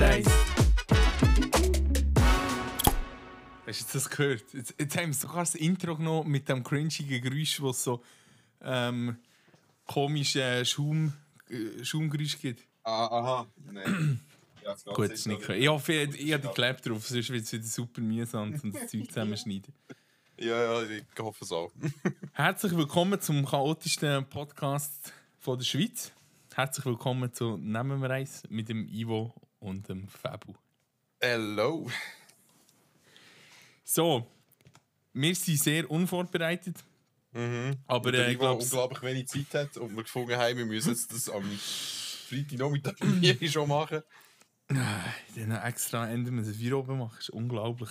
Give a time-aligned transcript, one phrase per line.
[0.00, 0.28] wir eins.
[3.66, 4.44] Hast du das gehört?
[4.52, 8.02] Jetzt, jetzt haben wir sogar das Intro genommen mit dem cringigen Geräusch, das so
[8.62, 9.16] ähm,
[9.86, 11.12] komische Schaum,
[11.50, 12.66] äh, Schaumgeräusch gibt.
[12.84, 14.20] Ah, aha, nein.
[14.64, 17.42] Ja, Gut, das ist nicht Ich hoffe, ich, ich habe die Clap drauf, sonst wird
[17.42, 19.74] es wieder super mühsam und das Zeug zusammenschneiden.
[20.38, 21.70] Ja, ja, ich hoffe es auch.
[22.32, 26.12] Herzlich willkommen zum chaotischsten Podcast von der Schweiz.
[26.54, 30.54] Herzlich willkommen zu Nehmen wir eins mit dem Ivo und dem Fabu.
[31.20, 31.88] Hello.
[33.84, 34.26] So,
[35.12, 36.76] wir sind sehr unvorbereitet.
[37.32, 37.76] Mhm.
[37.86, 41.12] Aber äh, ich glaube, unglaublich wenig Zeit hat und wir gefunden haben, wir müssen jetzt
[41.12, 44.02] das am Freitagnachmittag hier schon machen.
[44.68, 47.14] dann extra ändern wir das Vier oben machen.
[47.16, 47.90] Das ist unglaublich.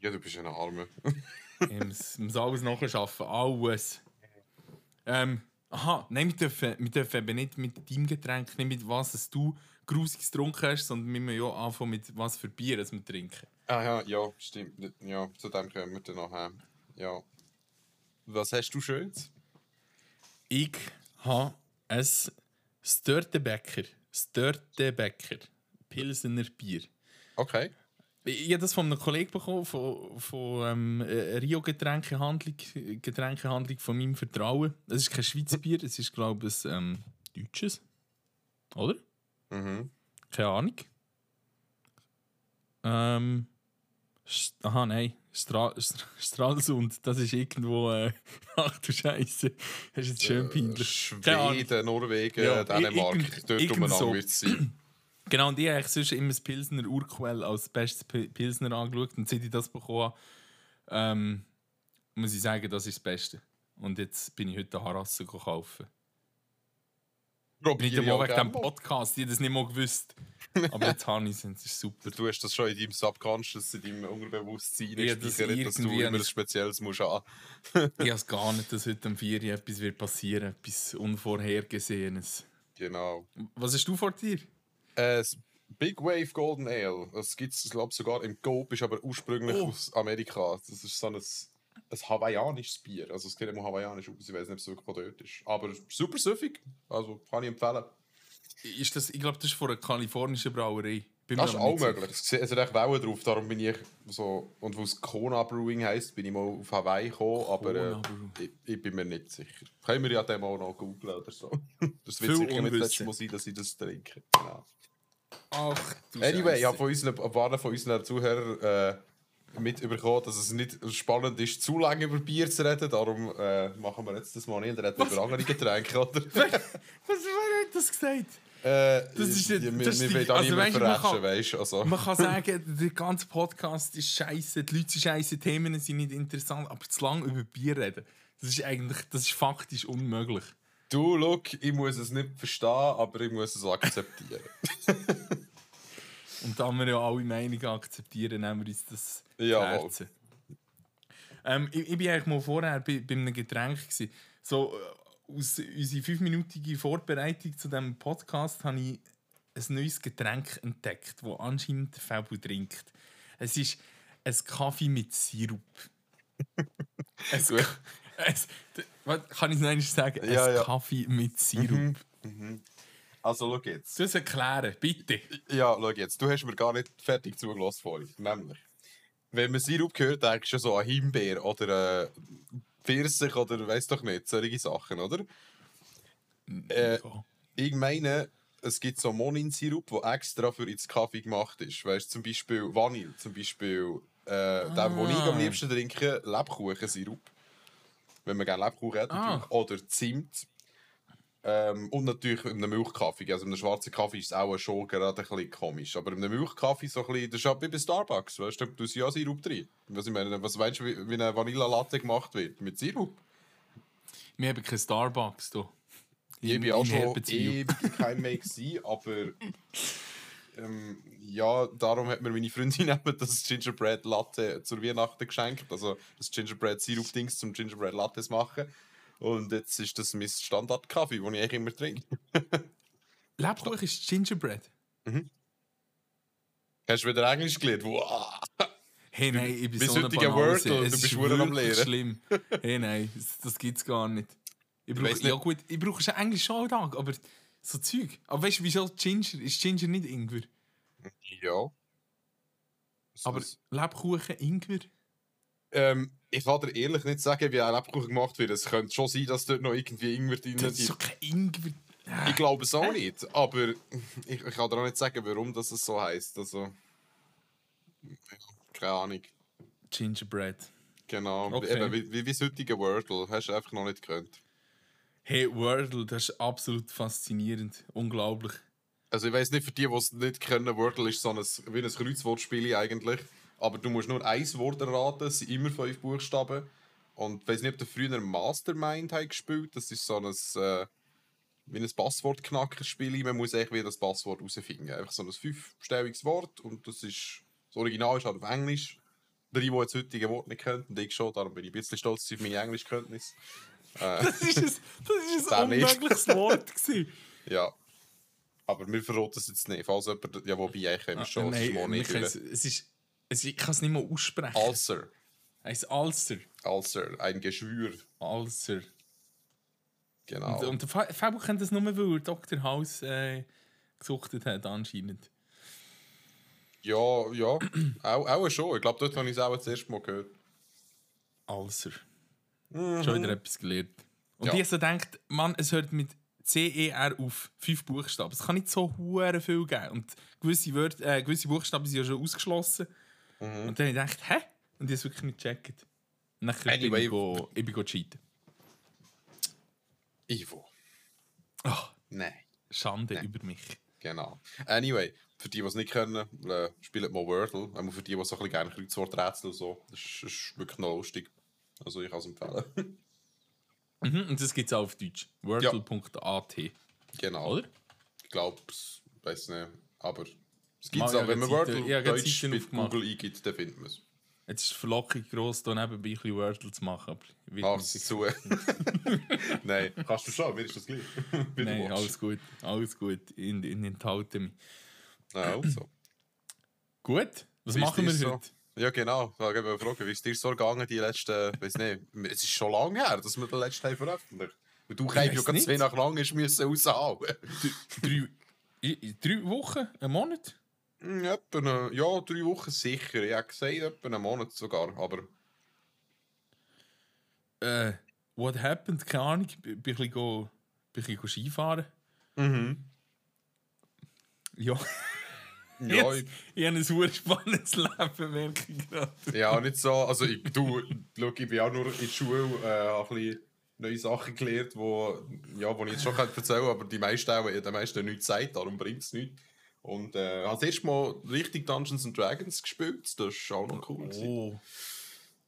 [0.00, 0.88] Ja, du bist ein Arme.
[1.60, 3.26] Ich muss, muss alles nachschaffen.
[3.26, 4.00] Alles.
[5.06, 9.12] Ähm, aha, nein, wir dürfen, wir dürfen eben nicht mit deinem Getränk, nicht mit was
[9.14, 9.56] es du
[9.88, 13.46] Grusiges getrunken hast, sondern wir müssen ja anfangen mit was für Bier das wir trinken.
[13.66, 14.92] Ah ja, ja, stimmt.
[15.00, 16.52] Ja, zu dem kommen wir dann nachher.
[16.94, 17.22] Ja.
[18.26, 19.32] Was hast du Schönes?
[20.48, 20.76] Ich
[21.18, 21.54] habe
[21.88, 22.06] ein
[22.82, 23.84] Störtebäcker.
[24.12, 25.38] Störtebäcker.
[25.88, 26.82] Pilsener Bier.
[27.36, 27.70] Okay.
[28.24, 32.56] Ich habe das von einem Kollegen bekommen, von, von ähm, äh, Rio Getränkehandlung,
[33.00, 34.74] Getränkehandlung von meinem Vertrauen.
[34.86, 36.98] Es ist kein Schweizer Bier, es ist, glaube ich, ein ähm,
[37.34, 37.80] deutsches.
[38.74, 38.96] Oder?
[39.50, 39.90] Mhm.
[40.30, 40.74] Keine Ahnung.
[42.84, 43.46] Ähm.
[44.62, 45.14] Aha, nein.
[45.32, 47.90] Stra Stra Stralsund, das ist irgendwo.
[47.92, 48.12] Äh,
[48.56, 49.50] ach du Scheiße.
[49.94, 51.14] Das ist jetzt schön peinlich.
[51.22, 51.54] Keine Ahnung.
[51.54, 54.72] Schweden, Norwegen, Ja, Dänemark, dort umeinander wird es sein.
[55.30, 59.16] Genau, und ich habe sonst immer das Pilsner Urquell als bestes Pi- Pilsner angeschaut.
[59.16, 60.12] Und seit ich das bekommen
[60.90, 61.44] ähm,
[62.14, 63.40] muss ich sagen, das ist das Beste.
[63.76, 65.86] Und jetzt bin ich heute eine Harasse kaufen.
[67.60, 68.60] Nicht ich einmal wegen mal.
[68.60, 70.14] Podcast, ich hätte das nicht mal gewusst.
[70.70, 72.10] Aber jetzt habe ich es, es ist super.
[72.10, 75.82] Du hast das schon in deinem Subconscious, in deinem Unterbewusstsein Ja, das gespeichert, dass du
[75.90, 77.24] immer habe etwas Spezielles musst haben.
[77.98, 82.44] Ich weiß gar nicht, dass heute am 4 Uhr etwas wird passieren etwas Unvorhergesehenes.
[82.76, 83.26] Genau.
[83.56, 84.36] Was hast du vor dir?
[84.94, 85.36] Äh, das
[85.78, 89.68] Big Wave Golden Ale, das gibt es, glaube sogar im Coop, ist aber ursprünglich Oh.
[89.68, 90.58] aus Amerika.
[90.66, 91.20] Das ist so ein,
[91.90, 93.10] ein hawaiianisches Bier.
[93.10, 95.42] Also es sieht immer hawaiianisch aus, ich weiß nicht, ob es wirklich von dort ist.
[95.46, 97.84] Aber super süffig, also kann ich empfehlen.
[98.78, 101.04] Ist das, ich glaube, das ist von einer kalifornischen Brauerei.
[101.28, 102.10] Bin Das ist auch möglich.
[102.10, 104.56] Es sieht- es hat echt Wellen drauf, darum bin ich so...
[104.60, 108.02] Und wo es Kona Brewing heisst, bin ich mal auf Hawaii gekommen, aber äh, Kona
[108.40, 109.66] ich, ich bin mir nicht sicher.
[109.84, 111.50] Können wir ja dem auch noch googeln oder so.
[112.04, 114.22] Das wird Viel sicher nicht das letzte Mal sein, dass ich das trinke.
[114.32, 114.66] Genau.
[115.50, 116.66] Ach, du Anyway, ich Scheisse.
[116.66, 118.98] habe von unseren, ein paar von unseren Zuhörern äh,
[119.58, 122.88] mitbekommen, dass es nicht spannend ist, zu lange über Bier zu reden.
[122.90, 124.78] Darum äh, machen wir jetzt das mal nicht.
[124.78, 126.22] Reden über andere Getränke, oder?
[126.32, 128.26] Was, wer hat das gesagt?
[128.62, 131.52] äh, Das ist nicht- ja, wir, das wir wollen da also man verarschen, kann- weißt
[131.54, 131.58] du?
[131.60, 135.96] Also, Man kann sagen, der ganze Podcast ist scheiße, die Leute sind scheiße, Themen sind
[135.98, 138.04] nicht interessant, aber zu lange über Bier reden,
[138.40, 140.44] das ist eigentlich, das ist faktisch unmöglich.
[140.90, 144.40] du, look, ich muss es nicht verstehen, aber ich muss es akzeptieren.
[146.42, 149.66] Und da wir ja alle Meinungen akzeptieren, nehmen wir uns das Jawohl.
[149.66, 150.08] Herzen.
[151.44, 153.78] Ähm, ich, ich bin eigentlich mal vorher bei, bei einem Getränk.
[153.80, 154.10] Gewesen.
[154.42, 159.00] So, äh, aus unserer fünfminütigen Vorbereitung zu diesem Podcast habe ich
[159.54, 162.84] ein neues Getränk entdeckt, das anscheinend Fabu trinkt.
[163.38, 163.78] Es ist
[164.24, 165.60] ein Kaffee mit Sirup.
[167.32, 167.52] es,
[169.04, 170.20] was, kann ich es noch einmal sagen?
[170.30, 170.64] Ja, ein ja.
[170.64, 171.96] Kaffee mit Sirup.
[173.22, 173.98] Also, schau jetzt.
[173.98, 175.20] Du erklären, bitte.
[175.50, 176.20] Ja, schau jetzt.
[176.22, 178.08] Du hast mir gar nicht fertig zugelassen vorhin.
[178.18, 178.58] Nämlich,
[179.32, 182.08] wenn man Sirup hört, denkst du so an Himbeer oder äh,
[182.84, 185.24] Pfirsich oder weiss doch nicht, solche Sachen, oder?
[186.68, 186.98] Äh,
[187.56, 188.30] ich meine,
[188.62, 191.84] es gibt so Monin-Sirup, der extra für ins Kaffee gemacht ist.
[191.84, 195.38] Weißt du, zum Beispiel Vanille, zum Beispiel äh, den, den ich am Ah.
[195.38, 197.20] liebsten trinke, Lebkuchensirup.
[198.24, 199.46] Wenn man gerne Lebkuchen hat, Ah.
[199.50, 200.46] Oder Zimt.
[201.44, 203.32] Ähm, und natürlich in einem Milchkaffee.
[203.32, 205.96] Also in einem schwarzen Kaffee ist es auch schon gerade ein bisschen komisch.
[205.96, 208.40] Aber in einem Milchkaffee so ein bisschen, das ist auch wie bei Starbucks.
[208.40, 209.68] Weißt du, du ja Sirup drin.
[209.88, 212.60] Was, ich meine, was meinst du, wie, wie eine Vanilla-Latte gemacht wird?
[212.60, 213.16] Mit Sirup?
[214.36, 215.68] Wir haben keinen Starbucks hier.
[216.40, 219.32] Ich bin auch schon ewig kein mehr gewesen, aber
[220.56, 225.70] ähm, ja, darum hat mir meine Freundin eben das Gingerbread Latte zur Weihnachten geschenkt.
[225.70, 228.72] Also das Gingerbread Sirup Dings zum Gingerbread Lattes machen.
[229.18, 232.02] Und jetzt ist das mein Standard-Kaffee, den ich eigentlich immer trinke.
[233.36, 234.70] Lebkuchen ist Gingerbread.
[236.88, 237.84] Hast du wieder Englisch gelernt?
[237.84, 238.40] Wow.
[239.10, 240.32] Hey, nein, ich bin Bis so Banause.
[240.32, 241.84] Word und Es du ist bist verdammt am Lehren.
[241.84, 242.22] schlimm.
[242.62, 244.28] Hey, nein, das, das gibt's gar nicht.
[244.86, 247.12] Ich brauche, ja gut, ich brauche schon Englisch schon Tag, aber
[247.60, 248.18] so Zeug.
[248.26, 249.42] Aber weißt du, wieso Ginger?
[249.42, 250.42] Ist Ginger nicht Ingwer?
[251.42, 251.70] Ja.
[253.24, 254.78] Aber Lebkuchen, Ingwer?
[255.72, 258.50] Ähm, ich kann dir ehrlich nicht sagen, wie ein Lebkuchen gemacht wird.
[258.50, 260.98] Es könnte schon sein, dass dort noch irgendwie Ingwer drin Das ist ist.
[260.98, 261.72] kein Ingwer.
[262.28, 263.34] Ich glaube es auch nicht.
[263.34, 263.76] Aber ich,
[264.26, 266.38] ich kann dir auch nicht sagen, warum das so heisst.
[266.38, 266.72] Also.
[268.72, 269.22] Keine Ahnung.
[269.90, 270.56] Gingerbread.
[271.06, 271.50] Genau.
[271.52, 271.76] Okay.
[271.76, 273.26] Eben, wie, wie, wie das heutige Wordle.
[273.28, 274.40] Hast du einfach noch nicht gekannt.
[275.22, 277.84] Hey, Wordle, das ist absolut faszinierend.
[277.92, 278.52] Unglaublich.
[279.10, 281.82] Also ich weiß nicht, für die, die es nicht kennen, Wordle ist so ein, wie
[281.82, 283.20] ein Kreuzwortspiel eigentlich.
[283.58, 286.68] Aber du musst nur ein Wort erraten, es sind immer fünf Buchstaben.
[287.14, 290.86] Und ich weiß nicht, ob du früher Mastermind hast gespielt Das ist so ein, äh,
[291.66, 293.24] wie ein Passwortknackerspiel.
[293.24, 294.90] Man muss eigentlich wieder das Passwort herausfinden.
[294.90, 298.98] Einfach so ein fünfstelliges Wort und das ist, das Original ist halt auf Englisch.
[299.52, 302.30] Drei, die jetzt heutige Wort nicht und ich schon, darum bin ich ein bisschen stolz
[302.32, 303.34] auf meine Englischkenntnis.
[303.98, 306.72] Äh, Das ist ein, das ist Da ein unmögliches Wort.
[306.74, 307.12] gewesen.
[307.46, 307.72] ja.
[308.66, 309.86] Aber wir verraten es jetzt nicht.
[309.86, 312.86] Falls jemand, ja, wobei ich können wir schon, Ah, es ist nein, nicht es ist,
[313.28, 314.56] es, ich kann es nicht mehr aussprechen.
[314.56, 315.08] Ulcer.
[315.64, 316.36] Heißt Alster.
[316.64, 317.92] Ulcer, ein Geschwür.
[318.20, 318.80] Alster.
[320.26, 320.58] Genau.
[320.60, 322.62] Und, und der Fa- Fabio kennt das nur, weil er Dr.
[322.62, 323.44] House äh,
[323.98, 325.30] gesuchtet hat, anscheinend.
[326.82, 327.58] ja, ja.
[328.02, 328.76] auch, auch schon.
[328.76, 330.30] Ich glaube, dort habe ich es auch das erste Mal gehört.
[331.46, 331.90] Alser.
[332.72, 333.90] Schon wieder etwas gelernt.
[334.38, 334.56] Und Mhm.
[334.56, 334.62] Ja.
[334.62, 336.10] ich so denkt, Mann, es hört mit
[336.44, 337.50] C-E-R auf.
[337.58, 338.32] Fünf Buchstaben.
[338.32, 339.88] Es kann nicht so hure viel geben.
[339.90, 342.86] Und gewisse, Wörter, äh, gewisse Buchstaben sind ja schon ausgeschlossen.
[343.40, 343.68] Mhm.
[343.68, 344.34] Und dann habe ich gedacht, hä?
[344.78, 345.86] Und ich habe es wirklich nicht gecheckt.
[346.40, 347.04] Und dann Anyway.
[347.04, 348.20] ich, go, ich bin go cheaten.
[350.28, 350.64] Ivo.
[351.64, 352.34] Ach, Nein.
[352.70, 353.24] Schande Nein.
[353.24, 353.60] über mich.
[354.00, 354.40] Genau.
[354.66, 357.70] Anyway, für die, die es nicht kennen, äh, spielt mal Wordle.
[357.74, 359.84] Auch für die, die so ein bisschen gerne Kreuzworträtsel und so.
[359.90, 361.30] Das ist, ist wirklich noch lustig.
[361.84, 362.98] Also ich kann es empfehlen.
[364.00, 365.28] Mhm, und das gibt es auch auf Deutsch.
[365.42, 366.56] Wordle.at.
[367.18, 367.54] genau.
[367.54, 367.68] Oder?
[368.22, 369.68] Ich glaube, es weiß nicht.
[369.98, 370.24] Aber
[370.80, 371.28] es Mal, gibt es ich auch.
[371.28, 372.70] Wenn man Wordle ich gerade Deutsch mit.
[372.70, 374.02] Google eingibt, dann findet man es.
[374.48, 377.18] Jetzt ist es verlockend gross, hier nebenbei ein bisschen Wordle zu machen.
[377.62, 378.24] Ach, zu.
[379.62, 381.02] Nein, kannst du schon, mir ist das gleich.
[381.56, 382.38] Nein, alles gut.
[382.62, 383.30] Alles gut.
[383.32, 384.52] In, in enthalte mich.
[385.34, 385.88] Also.
[387.02, 388.48] Gut, was Wie machen wir dir heute?
[388.48, 388.82] so?
[388.82, 389.32] Ja, genau.
[389.32, 392.50] Ich wollte mal fragen, wie ist dir so gegangen, die letzten, weiß nicht, es ist
[392.50, 394.52] schon lange her, dass wir den letzten Teil veröffentlicht.
[394.88, 397.26] Und du kannst ja zwei nach lang ist müssen raushauen.
[398.02, 399.88] Drei, drei Wochen?
[400.00, 400.54] Einen Monat?
[401.00, 403.22] Hm, etwa eine, ja, drei Wochen sicher.
[403.22, 404.96] Ich habe gesagt, etwa einen Monat sogar.
[404.98, 405.22] Aber
[407.60, 407.92] Äh,
[408.36, 409.04] what happened?
[409.06, 409.46] Keine Ahnung.
[409.48, 410.48] Ich bin ein bisschen, go,
[410.92, 411.86] bin ein bisschen Skifahren.
[412.36, 412.84] mhm.
[414.60, 414.74] Ja,
[415.78, 419.12] ja, jetzt, ich, ich habe ein super spannendes Leben, merke ich gerade.
[419.38, 419.92] ja, nicht so.
[419.92, 420.82] Also, ich, du,
[421.16, 423.40] schau, ich bin auch nur in der Schule, äh, ein bisschen
[423.78, 425.16] neue Sachen gelernt, wo,
[425.56, 428.56] ja, wo ich jetzt schon erzählen kann, aber die meisten auch, die meisten nichts sagt,
[428.56, 429.40] darum bringt es nichts.
[429.82, 433.18] Und äh, habe das erste Mal richtig Dungeons and Dragons gespielt.
[433.18, 434.10] Das ist auch noch cool.
[434.22, 434.60] Oh.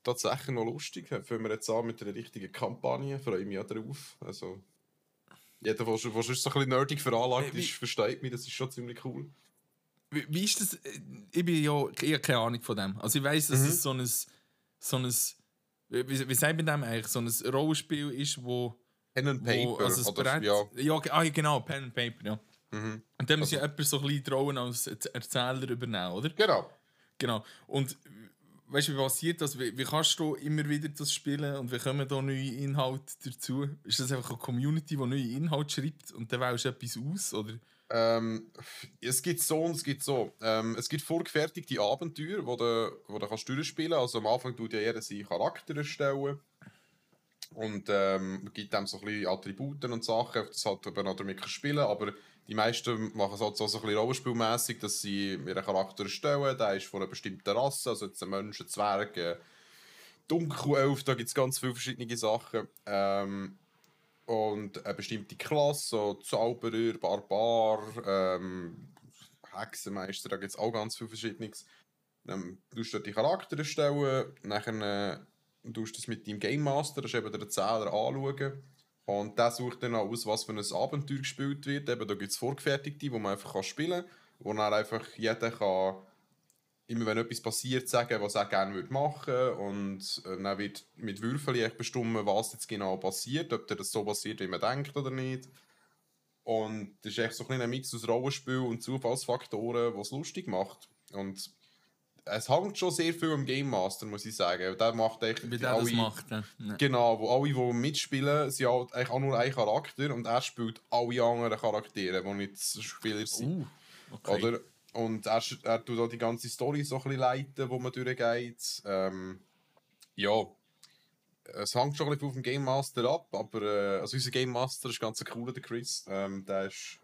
[0.02, 1.08] tatsächlich noch lustig.
[1.08, 3.18] Fangen wir jetzt an mit einer richtigen Kampagne.
[3.18, 4.16] Freue mich auch drauf.
[4.20, 4.62] Also,
[5.60, 8.32] jeder, der schon der so ein bisschen nerdig veranlagt Äh, ist, versteht mich.
[8.32, 9.28] Das ist schon ziemlich cool.
[10.10, 10.74] Wie, wie ist das?
[10.74, 11.00] äh,
[11.32, 12.98] Ich bin ja ich habe keine Ahnung von dem.
[12.98, 15.12] Also ich weiß, dass es so ein, so ein
[15.90, 17.08] wie, wie sagt man dem eigentlich?
[17.08, 18.80] So ein Rollenspiel ist, wo,
[19.12, 19.44] Pen and wo
[19.76, 19.84] Paper.
[19.84, 20.62] also das oder, Brett, ja.
[20.76, 22.40] ja, ah, genau, Pen and Paper, ja.
[22.70, 23.02] Mhm.
[23.18, 26.30] Und dann muss Also- ja jemand so ein bisschen die Rollen als Erzähler übernehmen, oder?
[26.30, 26.70] Genau.
[27.18, 27.44] Genau.
[27.66, 27.98] Und
[28.68, 29.58] weißt du, wie passiert das?
[29.58, 33.68] Wie, wie kannst du immer wieder das spielen und wie kommen da neue Inhalte dazu?
[33.84, 37.34] Ist das einfach eine Community, die neue Inhalte schreibt und dann wählst du etwas aus?
[37.34, 37.54] Oder?
[37.92, 38.52] Ähm,
[39.00, 40.32] es gibt so und es gibt so.
[40.40, 44.14] Ähm, es gibt vorgefertigte Abenteuer, wo du, wo du kannst durchspielen kannst.
[44.14, 46.38] Also am Anfang tut ja jeder seinen Charakter erstellen.
[47.54, 51.44] Und ähm, gibt dem so ein bisschen Attribute und Sachen, das halt eben auch damit
[51.48, 52.12] spielen Aber
[52.46, 56.56] die meisten machen es halt so, so ein bisschen rollenspielmässig, dass sie ihren Charakter erstellen.
[56.56, 59.16] Der ist von einer bestimmten Rasse, also jetzt ein Mensch, ein Zwerg,
[60.30, 62.68] Dunkelelf, da gibt es ganz viele verschiedene Sachen.
[62.86, 63.58] Ähm,
[64.26, 68.94] und eine bestimmte Klasse, so Zauberer, Barbar, ähm,
[69.52, 71.66] Hexenmeister, da gibt es auch ganz viel Verschiedenes.
[72.28, 75.18] Ähm, du musst dort die Charakter erstellen, nachher äh,
[75.62, 78.62] du das mit deinem Game Master, das ist eben der Erzähler, anschauen.
[79.04, 81.88] Und der sucht dann aus, was für ein Abenteuer gespielt wird.
[81.88, 85.96] Eben, da gibt es vorgefertigte, wo man einfach spielen kann, wo dann einfach jeder kann,
[86.86, 91.22] immer wenn etwas passiert, sagen, was er gerne würde machen und äh, dann wird mit
[91.22, 95.48] Würfeln bestimmen, was jetzt genau passiert, ob das so passiert, wie man denkt oder nicht.
[96.42, 100.88] Und das ist echt so ein Mix aus Rollenspiel und Zufallsfaktoren, was es lustig macht.
[101.12, 101.52] Und
[102.30, 104.76] es hängt schon sehr viel am Game Master, muss ich sagen.
[104.78, 106.30] Der macht echt Wie der das alle- macht.
[106.30, 106.42] Ja.
[106.78, 110.80] Genau, wo alle, die mitspielen, sind halt eigentlich auch nur ein Charakter und er spielt
[110.90, 113.62] alle anderen Charaktere, die nicht Spieler sind.
[113.62, 113.66] Uh,
[114.12, 114.42] okay.
[114.42, 114.60] Oder?
[114.92, 118.82] und er, er tut auch die ganze Story so ein bisschen leiten, wo man durchgeht.
[118.84, 119.40] Ähm,
[120.16, 120.46] ja,
[121.54, 124.50] es hängt schon ein bisschen auf dem Game Master ab, aber äh, also unser Game
[124.50, 126.04] Master ist ganz cooler, der Chris.
[126.08, 126.99] Ähm, der ist,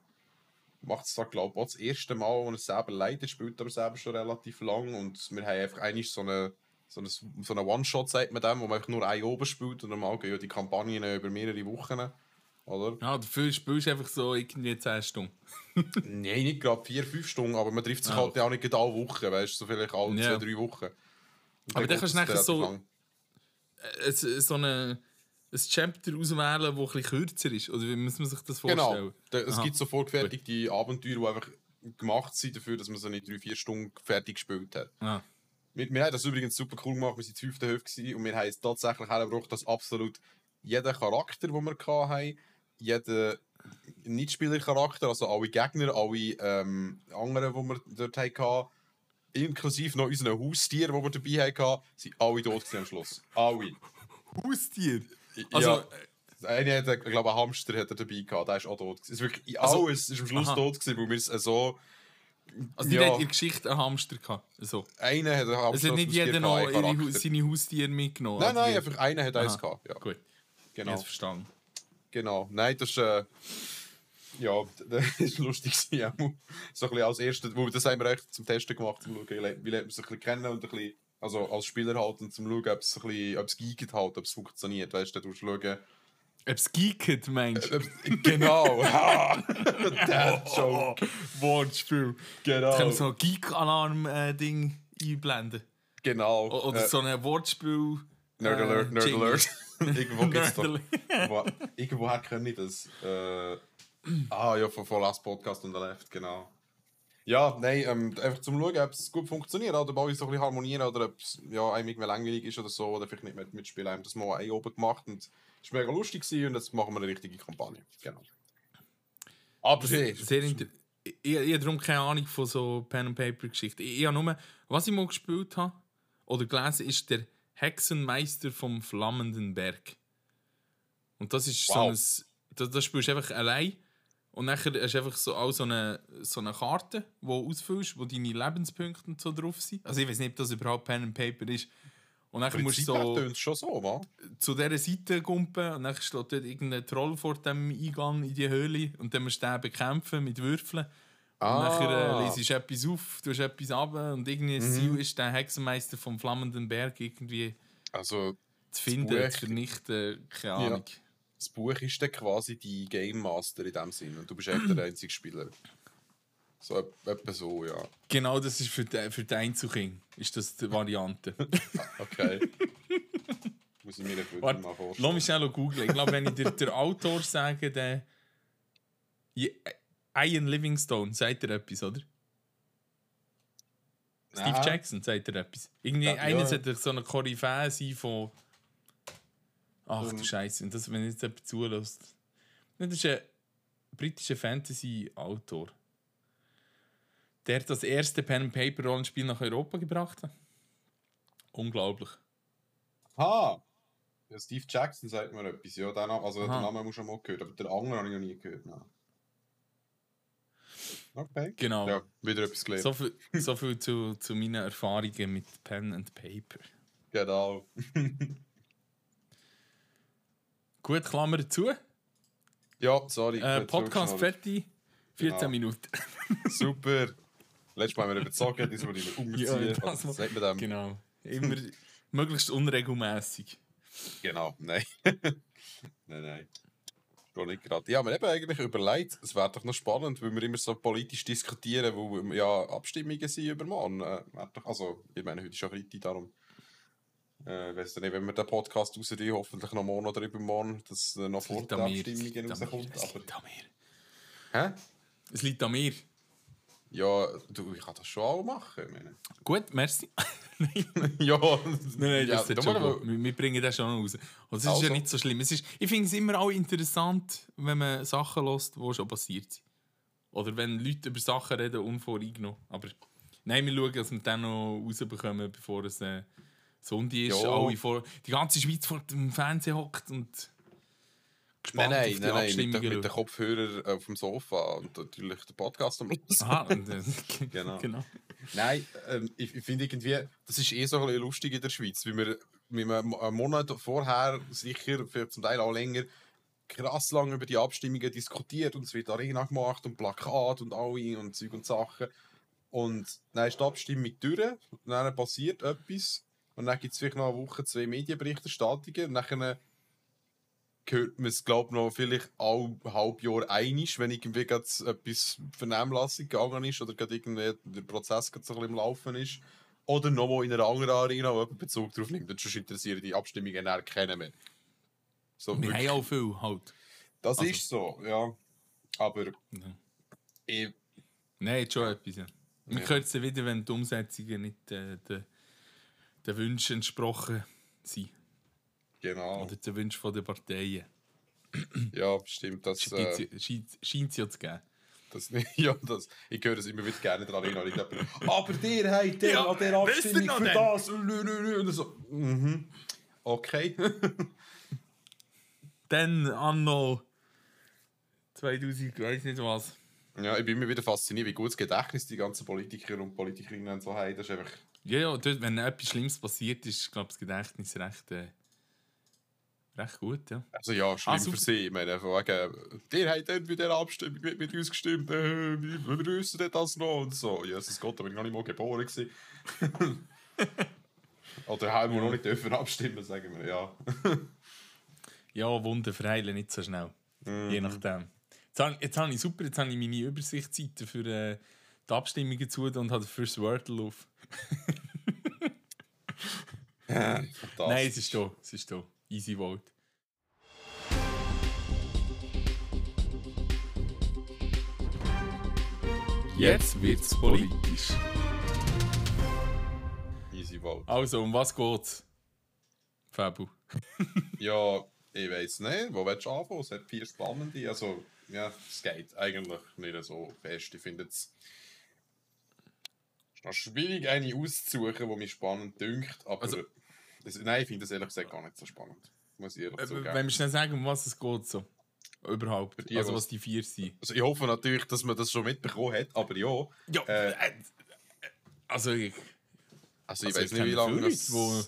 [0.86, 3.70] macht es da, glaube ich, das erste Mal, wo er es selber leitet, spielt aber
[3.70, 6.54] selber schon relativ lang und wir haben einfach eigentlich so eine
[6.88, 9.82] so eine, so eine One-Shot, sagt man dem, wo man einfach nur ein oben spielt
[9.82, 11.98] und normal gehen ja die Kampagnen über mehrere Wochen,
[12.64, 12.96] oder?
[13.00, 15.32] Ja, dafür spielst du einfach so irgendwie 10 Stunden.
[16.04, 18.64] Nein, nicht gerade vier, fünf Stunden, aber man trifft sich Ah, halt ja auch nicht
[18.72, 20.38] alle Wochen, weißt du, so vielleicht alle Ja.
[20.38, 20.84] zwei, drei Wochen.
[20.84, 22.80] Und Aber dann kannst du nachher so-.
[24.00, 25.02] Äh, so eine,
[25.64, 27.70] ein Chapter auswählen, das bisschen kürzer ist.
[27.70, 28.84] Oder wie muss man sich das Genau.
[28.84, 29.14] vorstellen?
[29.30, 29.64] Da- Es Aha.
[29.64, 31.48] gibt so vorgefertigte Abenteuer, die einfach
[31.98, 34.90] gemacht sind dafür, dass man so nicht drei, vier Stunden fertig gespielt hat.
[35.00, 35.20] Ah.
[35.74, 38.24] Wir, wir haben das übrigens super cool gemacht, wir waren in der fünften Hälfte und
[38.24, 40.18] wir haben es tatsächlich hergebracht, dass absolut
[40.62, 42.38] jeder Charakter, den wir hatten,
[42.78, 43.38] jeder
[44.04, 48.68] Nichtspielercharakter, also alle Gegner, alle ähm, anderen, die wir dort hatten,
[49.32, 53.22] inklusive noch unseren Haustier, die wir dabei hatten, sind alle tot am Schluss.
[53.34, 53.70] Alle.
[54.42, 55.02] Haustier?
[55.52, 55.84] Also, Also,
[56.42, 59.00] ja, einer hat, ich glaube, einen Hamster hat er dabei gehabt, der ist auch tot.
[59.02, 60.54] Es ist wirklich, Also- alles ist am Schluss Aha.
[60.54, 61.78] tot gewesen, weil wir es so...
[62.76, 63.06] Also, die Ja.
[63.06, 64.48] hat in der Geschichte einen Hamster gehabt.
[64.58, 64.84] So.
[64.98, 68.38] Einer hat einen Hamster Es hat nicht jeder noch ihre, seine Haustiere mitgenommen.
[68.40, 69.60] Nein, Also nein, einfach einer hat eins Aha.
[69.60, 69.88] gehabt.
[69.88, 70.16] Ja, Gut,
[70.72, 70.92] genau.
[70.92, 71.46] jetzt verstanden.
[72.10, 72.48] genau.
[72.52, 72.98] Nein, das ist...
[72.98, 73.24] Äh,
[74.38, 74.52] ja,
[74.88, 75.74] das ist lustig.
[75.74, 76.36] So ein
[76.74, 79.70] bisschen als erstes, wo das haben wir echt zum Testen gemacht, um zu schauen, wie
[79.70, 82.46] lernt man sich ein bisschen kennen und ein bisschen, also als Spieler halt, und zum
[82.46, 83.56] schauen, ob es ein bisschen, ob es
[83.92, 85.78] halt, ob es funktioniert, weißt du, du musst schauen,
[86.48, 87.76] Ob es geeket, meinst du?
[87.76, 87.82] ob,
[88.22, 88.82] genau!
[90.06, 91.06] Dad Joke,
[91.40, 92.14] Wortspiel.
[92.44, 95.62] genau, Können wir so ein Geek-Alarm-Ding einblenden?
[96.02, 96.46] genau.
[96.48, 97.98] O- Oder Äh, so ein Wortspiel.
[98.38, 99.28] Nerd Alert, äh, Nerd Jingle.
[99.28, 99.48] Alert.
[99.80, 100.62] Irgendwo gibt's doch.
[101.08, 101.44] Nerd Wo,
[101.76, 102.88] irgendwoher kenne ich das.
[103.02, 103.56] Äh,
[104.30, 106.48] ah ja, von, von Last Podcast und der Left, genau.
[107.26, 110.30] Ja, nein, ähm, einfach zum Schauen, ob es gut funktioniert, oder ob alles so ein
[110.30, 113.34] bisschen harmonieren oder ob es ja, einem irgendwie langweilig ist oder so, oder vielleicht nicht
[113.34, 113.88] mehr mitspielen.
[113.88, 115.28] Haben das mal ein oben gemacht und
[115.60, 117.84] es war mega lustig gewesen und jetzt machen wir eine richtige Kampagne.
[118.00, 118.20] Genau.
[119.60, 120.66] Aber Sehr, sehr inter
[121.06, 123.82] ich, ich, ich habe darum keine Ahnung von so Pen-and-Paper-Geschichten.
[123.82, 124.36] Ich, ich habe nur,
[124.68, 125.72] was ich mal gespielt habe
[126.24, 129.96] oder gelesen, ist der Hexenmeister vom Flammenden Berg.
[131.18, 131.96] Und das ist Wow.
[131.96, 132.26] so ein.
[132.50, 133.76] Das, das spielst du einfach allein.
[134.36, 137.98] Und nachher hast du einfach so, auch so, eine, so eine Karte, die du ausfüllst,
[137.98, 139.86] wo deine Lebenspunkte und so drauf sind.
[139.86, 141.68] Also ich weiß nicht, ob das überhaupt Pen and Paper ist.
[142.30, 144.00] Und nachher musst du so schon so, wa?
[144.38, 148.48] zu dieser Seite gumpen und dann steht dort irgendein Troll vor dem Eingang in die
[148.48, 150.86] Höhle und dann musst du den bekämpfen mit Würfeln.
[151.44, 151.90] Und nachher Ah.
[151.90, 154.60] äh, lesest du etwas auf, tust etwas ab und irgendwie Mhm.
[154.60, 157.56] Ziel ist, den Hexenmeister vom Flammenden Berg irgendwie
[157.92, 158.36] Also,
[158.70, 160.84] zu finden, zu vernichten, keine Ja.
[161.38, 164.68] Das Buch ist dann quasi die Game Master in dem Sinn und du bist echt
[164.68, 165.48] der einzige Spieler.
[166.58, 167.86] So etwa so, ja.
[168.08, 171.34] Genau das ist für die, für die Einzelkind, ist das die Variante.
[171.98, 172.40] Okay.
[173.84, 175.14] Muss ich mir Warte, mal Lass vorstellen.
[175.14, 175.86] mich schnell googeln.
[175.88, 178.04] Ich glaube, wenn ich dir den Autor sage, der
[179.34, 182.00] Ian Livingstone, sagt er etwas, oder?
[184.32, 184.60] Steve.
[184.64, 185.70] Jackson sagt er etwas.
[185.82, 186.46] Irgendwie Ja, einer ja.
[186.46, 188.30] sollte so eine Koryphäe sein von.
[189.86, 190.24] Ach du Ähm.
[190.24, 192.14] Scheiße, und das, wenn jetzt jemand zulässt.
[192.78, 193.20] Das ist ein
[193.92, 195.68] britischer Fantasy-Autor.
[197.46, 200.36] Der das erste Pen-and-Paper-Rollenspiel nach Europa gebracht hat.
[201.52, 202.10] Unglaublich.
[203.16, 203.62] Ha!
[204.28, 205.76] Ja, Steve Jackson sagt mir etwas.
[205.76, 206.60] Ja, den, Namen- also den Aha.
[206.60, 208.66] Namen muss ich schon mal gehört, aber den anderen habe ich noch nie gehört.
[208.66, 208.84] Nein.
[211.14, 211.54] Okay.
[211.56, 211.88] Genau.
[211.88, 212.82] Ja, wieder etwas gelernt.
[212.82, 216.58] So viel, so viel zu, zu meinen Erfahrungen mit Pen and Paper.
[217.12, 217.66] Genau.
[220.86, 221.72] Gut, Klammer zu.
[222.78, 223.40] Ja, sorry.
[223.40, 224.66] Äh, Podcast fertig.
[225.16, 225.50] 14 Genau.
[225.50, 225.88] Minuten.
[226.48, 227.08] Super.
[227.74, 229.66] Letztes Mal haben wir überzogen, diesmal wollen wir umziehen.
[229.66, 230.58] Ja, das Was sagt man dem?
[230.58, 230.96] Genau.
[231.24, 231.56] Immer
[232.12, 233.58] möglichst unregelmäßig.
[234.22, 234.84] Genau, nein.
[235.04, 235.42] nein,
[236.06, 236.48] nein.
[237.34, 237.90] Gar nicht gerade.
[237.90, 241.24] Ja, wir haben eigentlich überlegt, es wäre doch noch spannend, weil wir immer so politisch
[241.24, 244.02] diskutieren, wo ja Abstimmungen sind über morgen.
[244.02, 244.22] Äh,
[244.54, 246.32] doch, also, ich meine, heute ist ja Freitag, darum.
[247.44, 251.28] Äh, weiss nicht, wenn wir den Podcast rausnehmen, hoffentlich noch morgen oder übermorgen, dass äh,
[251.28, 252.04] noch vor an mir.
[252.04, 252.94] rauskommt.
[252.94, 253.62] Es liegt an mir.
[254.52, 254.72] hä?
[255.32, 255.92] Es liegt an mir.
[256.90, 258.84] Ja, du, ich kann das schon auch machen.
[258.86, 259.16] Ich meine.
[259.44, 260.08] Gut, merci.
[260.58, 261.38] nein, ja,
[261.98, 263.06] nein, das ja, da schon gut.
[263.06, 264.14] wir, wir bringen das schon raus.
[264.48, 264.92] Und es ist ja Also.
[264.92, 265.40] nicht so schlimm.
[265.40, 269.52] Es ist, ich finde es immer auch interessant, wenn man Sachen hört, die schon passiert
[269.52, 269.64] sind.
[270.30, 272.58] Oder wenn Leute über Sachen reden, unvoreingenommen.
[272.70, 272.88] Aber
[273.44, 276.22] nein, wir schauen, dass wir dann noch rausbekommen, bevor es äh,
[276.86, 277.44] Sonntag ist.
[277.44, 280.28] Alle vor, die ganze Schweiz vor dem Fernsehen hockt und
[281.62, 284.96] gespannt Nein, auf nein, die nein, nein, mit, mit den Kopfhörern auf dem Sofa und
[284.96, 286.42] natürlich den Podcast am Schluss.
[286.42, 287.78] Aha, äh, Genau.
[287.78, 288.04] genau.
[288.54, 291.70] Nein, ähm, ich, ich finde irgendwie, das ist eh so ein bisschen lustig in der
[291.70, 292.38] Schweiz, weil wir,
[292.68, 296.04] wie wir einen Monat vorher, sicher, vielleicht zum Teil auch länger,
[296.68, 301.18] krass lang über die Abstimmungen diskutiert und es wird Arena gemacht und Plakat und alle
[301.18, 302.08] und Zeug und Sachen.
[302.70, 306.24] Und dann ist die Abstimmung durch, dann passiert etwas
[306.56, 309.56] und dann gibt es vielleicht noch eine Woche, zwei Medienberichterstattungen und dann
[310.88, 315.40] hört man es, glaube ich, noch vielleicht all halb Jahr einig, wenn irgendwie gerade etwas
[315.56, 319.40] Vernehmlassung gegangen ist oder gerade irgendwie der Prozess gerade so ein bisschen im Laufen ist.
[319.86, 322.28] Oder nochmal in einer anderen Arena, wo jemand Bezug drauf nimmt.
[322.30, 324.32] Und sonst interessieren die Abstimmungen dann keinen mehr.
[325.36, 325.88] So, Wir wirklich.
[325.88, 326.74] haben auch viel halt.
[327.22, 328.36] das also- ist so, ja.
[328.98, 329.32] Aber Ja.
[330.46, 330.72] ich,
[331.38, 332.16] Nein, schon etwas.
[332.16, 332.26] Ja.
[332.64, 332.96] Man Ja.
[332.96, 334.96] es ja wieder, wenn die Umsetzungen nicht äh,
[336.26, 337.44] den Wünschen entsprochen
[337.82, 338.10] sind.
[339.00, 340.84] genau, Oder den Wünschen der Parteien.
[341.92, 342.66] ja, stimmt.
[342.66, 343.38] Das, Scheint äh,
[343.82, 344.60] scheint es ja zu geben.
[345.10, 347.64] das, ja, das, ich höre es immer wieder gerne in der Arena.
[347.64, 350.54] ich glaube, Aber der hat der Ja, der Abstimmung für denn?
[350.54, 350.88] das.
[350.88, 352.68] Und so, mhm.
[353.24, 353.76] Okay.
[355.88, 357.02] Dann anno
[358.34, 359.76] 2000, weiß nicht was.
[360.20, 363.80] Ja, ich bin immer wieder fasziniert, wie gut das Gedächtnis die ganzen Politiker und Politikerinnen
[363.80, 364.16] so haben.
[364.16, 364.50] Das ist einfach.
[364.86, 368.28] Ja, ja, dort, wenn etwas Schlimmes passiert ist, glaube ich, das Gedächtnis recht, äh,
[369.76, 370.30] recht gut.
[370.30, 370.44] Ja.
[370.52, 371.66] Also ja, schlimm Ah, für sie.
[371.66, 375.60] Ich meine, von wegen, der hat dann bei dieser Abstimmung mit, mit uns gestimmt, äh,
[375.60, 377.44] wir, wissen das noch und so.
[377.44, 379.10] Jesus Gott, da bin ich noch nicht mal geboren gewesen.
[381.46, 383.76] Oder haben wir noch nicht dürfen abstimmen, sagen wir, ja.
[385.32, 386.90] Ja, Wunden verheilen nicht so schnell.
[387.26, 388.06] Je nachdem.
[388.48, 391.38] Jetzt habe, jetzt habe ich super, jetzt habe ich meine Übersichtsseite für äh,
[391.88, 394.08] die Abstimmungen zu und dafür das Wordle auf.
[396.86, 397.58] Fantastisch.
[397.58, 398.30] Nein, es ist da.
[398.40, 398.82] Es ist da.
[399.08, 399.62] Easy Vote.
[406.38, 407.88] Jetzt wird's politisch.
[410.34, 410.86] Easy vote.
[410.86, 412.04] Also, um was geht's?
[413.10, 413.46] Fabu.
[414.38, 415.94] Ja, ich weiß nicht.
[415.94, 416.60] Wo willst du anfangen?
[416.60, 417.66] Es hat vier spannende.
[417.66, 420.74] Also, ja, es geht eigentlich nicht so fest.
[420.74, 421.34] Ich finde es
[423.52, 426.16] schwierig, eine auszusuchen, die mich spannend dünkt.
[426.24, 426.62] Aber Also-
[427.24, 429.10] das, nein, ich finde das ehrlich gesagt gar nicht so spannend.
[429.38, 430.14] Muss ich ehrlich Äh, zugeben.
[430.14, 431.64] Wenn wir schnell sagen, um was es geht, so.
[432.26, 432.88] Überhaupt.
[432.88, 433.94] die, also, was- was die vier sind.
[434.00, 436.66] Also ich hoffe natürlich, dass man das schon mitbekommen hat, aber ja.
[436.88, 437.52] Ja, Äh, äh,
[438.68, 439.14] also, ich,
[440.06, 441.26] Also ich also weiß nicht, wie lange das...
[441.26, 441.62] Die,